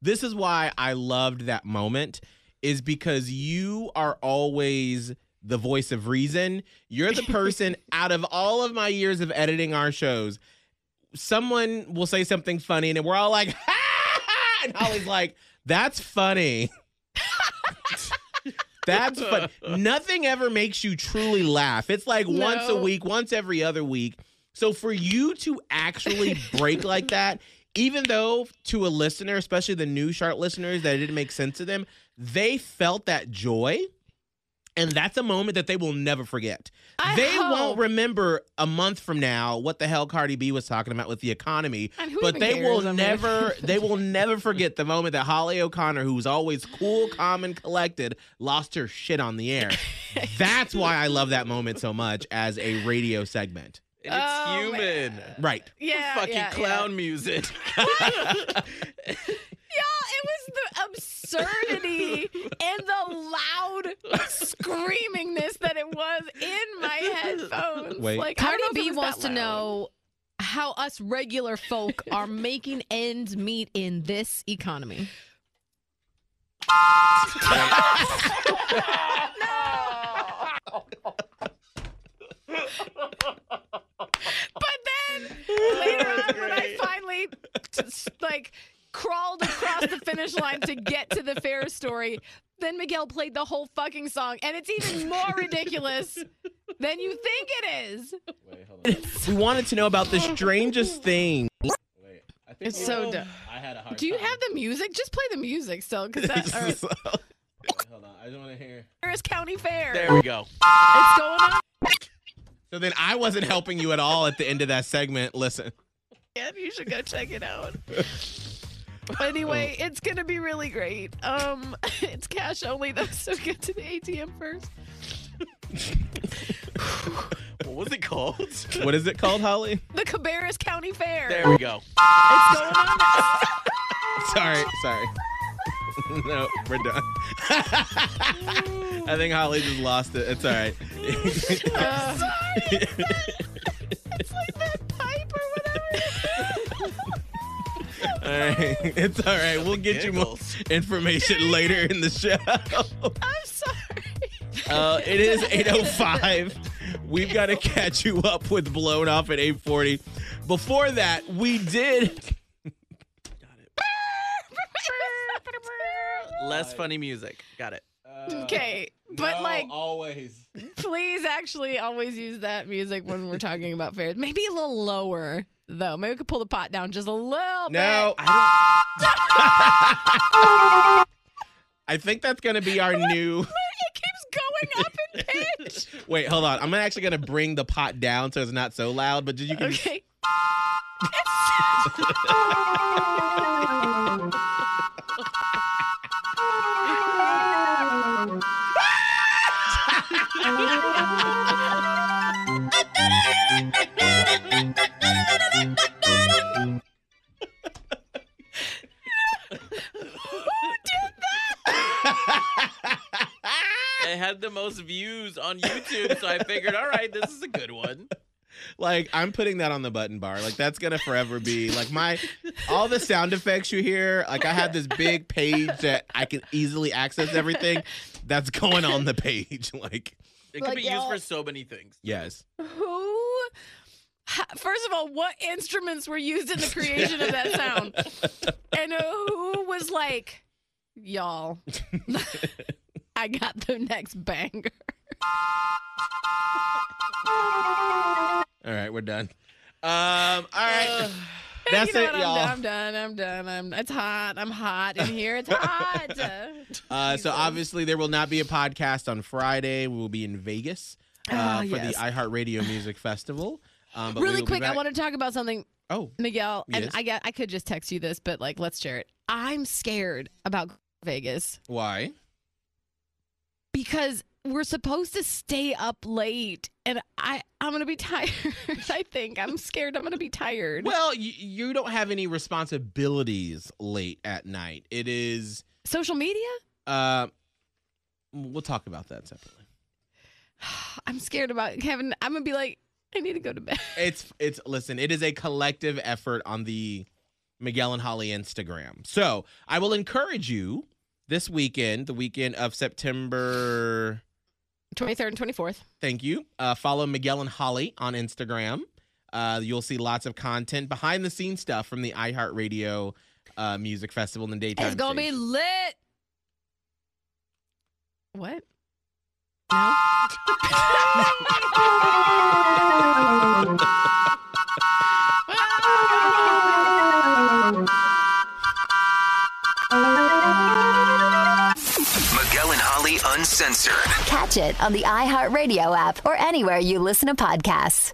[0.00, 2.20] This is why I loved that moment
[2.62, 5.12] is because you are always
[5.42, 6.62] the voice of reason.
[6.88, 10.38] You're the person out of all of my years of editing our shows,
[11.14, 15.34] someone will say something funny and we're all like, ha," and Holly's like,
[15.66, 16.70] that's funny.
[18.86, 19.48] That's fun.
[19.78, 21.88] Nothing ever makes you truly laugh.
[21.88, 24.18] It's like once a week, once every other week.
[24.52, 27.40] So for you to actually break like that,
[27.74, 31.56] even though to a listener, especially the new sharp listeners, that it didn't make sense
[31.58, 31.86] to them,
[32.16, 33.78] they felt that joy.
[34.76, 36.70] And that's a moment that they will never forget.
[36.98, 37.52] I they hope.
[37.52, 41.20] won't remember a month from now what the hell Cardi B was talking about with
[41.20, 41.92] the economy.
[42.20, 42.66] But they cares?
[42.66, 46.26] will I mean- never they will never forget the moment that Holly O'Connor, who was
[46.26, 49.70] always cool, calm, and collected, lost her shit on the air.
[50.38, 53.80] That's why I love that moment so much as a radio segment.
[54.04, 55.16] And it's Oh, human.
[55.16, 55.34] man.
[55.38, 55.72] Right.
[55.80, 57.44] Yeah, Fucking yeah, clown music.
[59.76, 62.30] Yeah, it was the absurdity
[62.62, 63.86] and the loud
[64.28, 67.98] screamingness that it was in my headphones.
[67.98, 68.18] Wait.
[68.18, 69.88] Like, I Cardi don't know if it B wants to know
[70.38, 75.08] how us regular folk are making ends meet in this economy.
[83.98, 84.12] But
[85.16, 85.36] then
[85.80, 87.28] later on, when I finally
[87.72, 88.52] just, like
[88.92, 92.18] crawled across the finish line to get to the fair story,
[92.60, 96.14] then Miguel played the whole fucking song, and it's even more ridiculous
[96.78, 98.14] than you think it is.
[99.26, 101.48] We wanted to know about the strangest thing.
[102.60, 103.26] It's so dumb.
[103.50, 104.92] I had a hard Do you have the music?
[104.92, 107.00] Just play the music still, because that or
[107.90, 108.86] Hold on, I just want to hear.
[109.02, 109.94] Harris County Fair.
[109.94, 110.42] There we go.
[110.42, 111.60] It's going on.
[112.74, 115.32] So then I wasn't helping you at all at the end of that segment.
[115.32, 115.70] Listen.
[116.34, 116.54] again.
[116.56, 117.76] You should go check it out.
[119.20, 121.14] Anyway, it's gonna be really great.
[121.22, 124.70] Um, it's cash only though, so get to the ATM first.
[127.66, 128.38] What was it called?
[128.82, 129.80] What is it called, Holly?
[129.94, 131.28] The Cabarrus County Fair.
[131.28, 131.80] There we go.
[131.98, 132.98] It's going on.
[134.34, 135.06] Sorry, sorry.
[136.26, 137.02] no, we're done.
[139.06, 140.28] I think Holly just lost it.
[140.28, 140.74] It's all right.
[141.74, 142.88] Uh, sorry.
[144.20, 145.42] It's like that pipe or
[145.90, 146.94] whatever.
[148.22, 148.76] all right.
[148.96, 149.58] It's all right.
[149.58, 150.36] We'll get you more
[150.70, 152.36] information later in the show.
[152.46, 153.76] I'm sorry.
[154.70, 156.56] Uh, it is 805.
[157.08, 160.00] We've got to catch you up with Blown Off at 840.
[160.46, 162.34] Before that, we did.
[166.42, 167.44] Less funny music.
[167.58, 167.82] Got it.
[168.06, 170.38] Uh, okay, but like, always.
[170.76, 174.16] please actually always use that music when we're talking about fairs.
[174.16, 175.96] Maybe a little lower though.
[175.96, 177.72] Maybe we could pull the pot down just a little bit.
[177.72, 178.26] No, bit.
[178.28, 178.84] I
[181.98, 183.40] think that's going to be our new.
[183.40, 185.24] It keeps going up in
[185.64, 185.86] pitch.
[186.06, 186.60] Wait, hold on.
[186.60, 189.48] I'm actually going to bring the pot down so it's not so loud, but did
[189.48, 190.02] you can just- Okay.
[214.24, 217.70] Had the most views on YouTube, so I figured, all right, this is a good
[217.70, 218.08] one.
[218.78, 220.40] like I'm putting that on the button bar.
[220.40, 222.18] Like that's gonna forever be like my
[222.70, 224.24] all the sound effects you hear.
[224.28, 227.82] Like I have this big page that I can easily access everything.
[228.26, 229.72] That's going on the page.
[229.80, 230.16] Like
[230.52, 231.98] It could Like, be used y'all- for so many things.
[232.02, 233.40] yes, Who?
[234.56, 237.94] First of all, what instruments were used in the creation of that sound?
[238.76, 240.42] And who was like,
[240.96, 241.60] y'all,
[243.16, 244.70] I got the next banger.
[248.64, 249.28] all right, we're done.
[249.82, 251.10] Um, all right,
[251.70, 252.38] that's you know it, y'all.
[252.38, 252.94] I'm done.
[252.94, 253.46] I'm done.
[253.46, 253.48] I'm done.
[253.48, 253.72] I'm.
[253.74, 254.34] It's hot.
[254.38, 255.36] I'm hot in here.
[255.36, 256.12] It's hot.
[256.90, 259.86] Uh, so obviously there will not be a podcast on Friday.
[259.86, 260.96] We will be in Vegas
[261.30, 261.94] uh, Ah, for yes.
[261.94, 263.60] the iHeartRadio Music Festival.
[263.94, 266.64] Um, but really quick, I want to talk about something, Oh, Miguel.
[266.72, 266.92] And Yes.
[266.94, 269.08] I get I could just text you this, but like let's share it.
[269.28, 270.70] I'm scared about
[271.04, 272.12] Vegas why?
[273.74, 278.30] Because we're supposed to stay up late and I I'm going to be tired.
[278.88, 280.86] I think I'm scared I'm going to be tired.
[280.86, 284.86] Well, you, you don't have any responsibilities late at night.
[284.90, 285.64] It is.
[285.84, 286.46] Social media?
[286.86, 287.26] Uh,
[288.32, 289.64] we'll talk about that separately.
[291.06, 292.14] I'm scared about Kevin.
[292.22, 292.78] I'm going to be like
[293.16, 293.78] I need to go to bed.
[293.96, 294.98] It's it's listen.
[294.98, 297.06] It is a collective effort on the
[297.60, 299.06] Miguel and Holly Instagram.
[299.06, 300.86] So I will encourage you
[301.28, 304.22] this weekend, the weekend of September.
[304.96, 305.78] 23rd and 24th.
[306.00, 306.46] Thank you.
[306.58, 308.80] Uh, follow Miguel and Holly on Instagram.
[309.32, 313.12] Uh, you'll see lots of content, behind the scenes stuff from the iHeartRadio
[313.56, 314.86] uh, Music Festival in the daytime.
[314.86, 315.94] It's going to be lit.
[318.32, 318.62] What?
[323.66, 323.76] No.
[334.26, 338.12] Catch it on the iHeartRadio app or anywhere you listen to podcasts.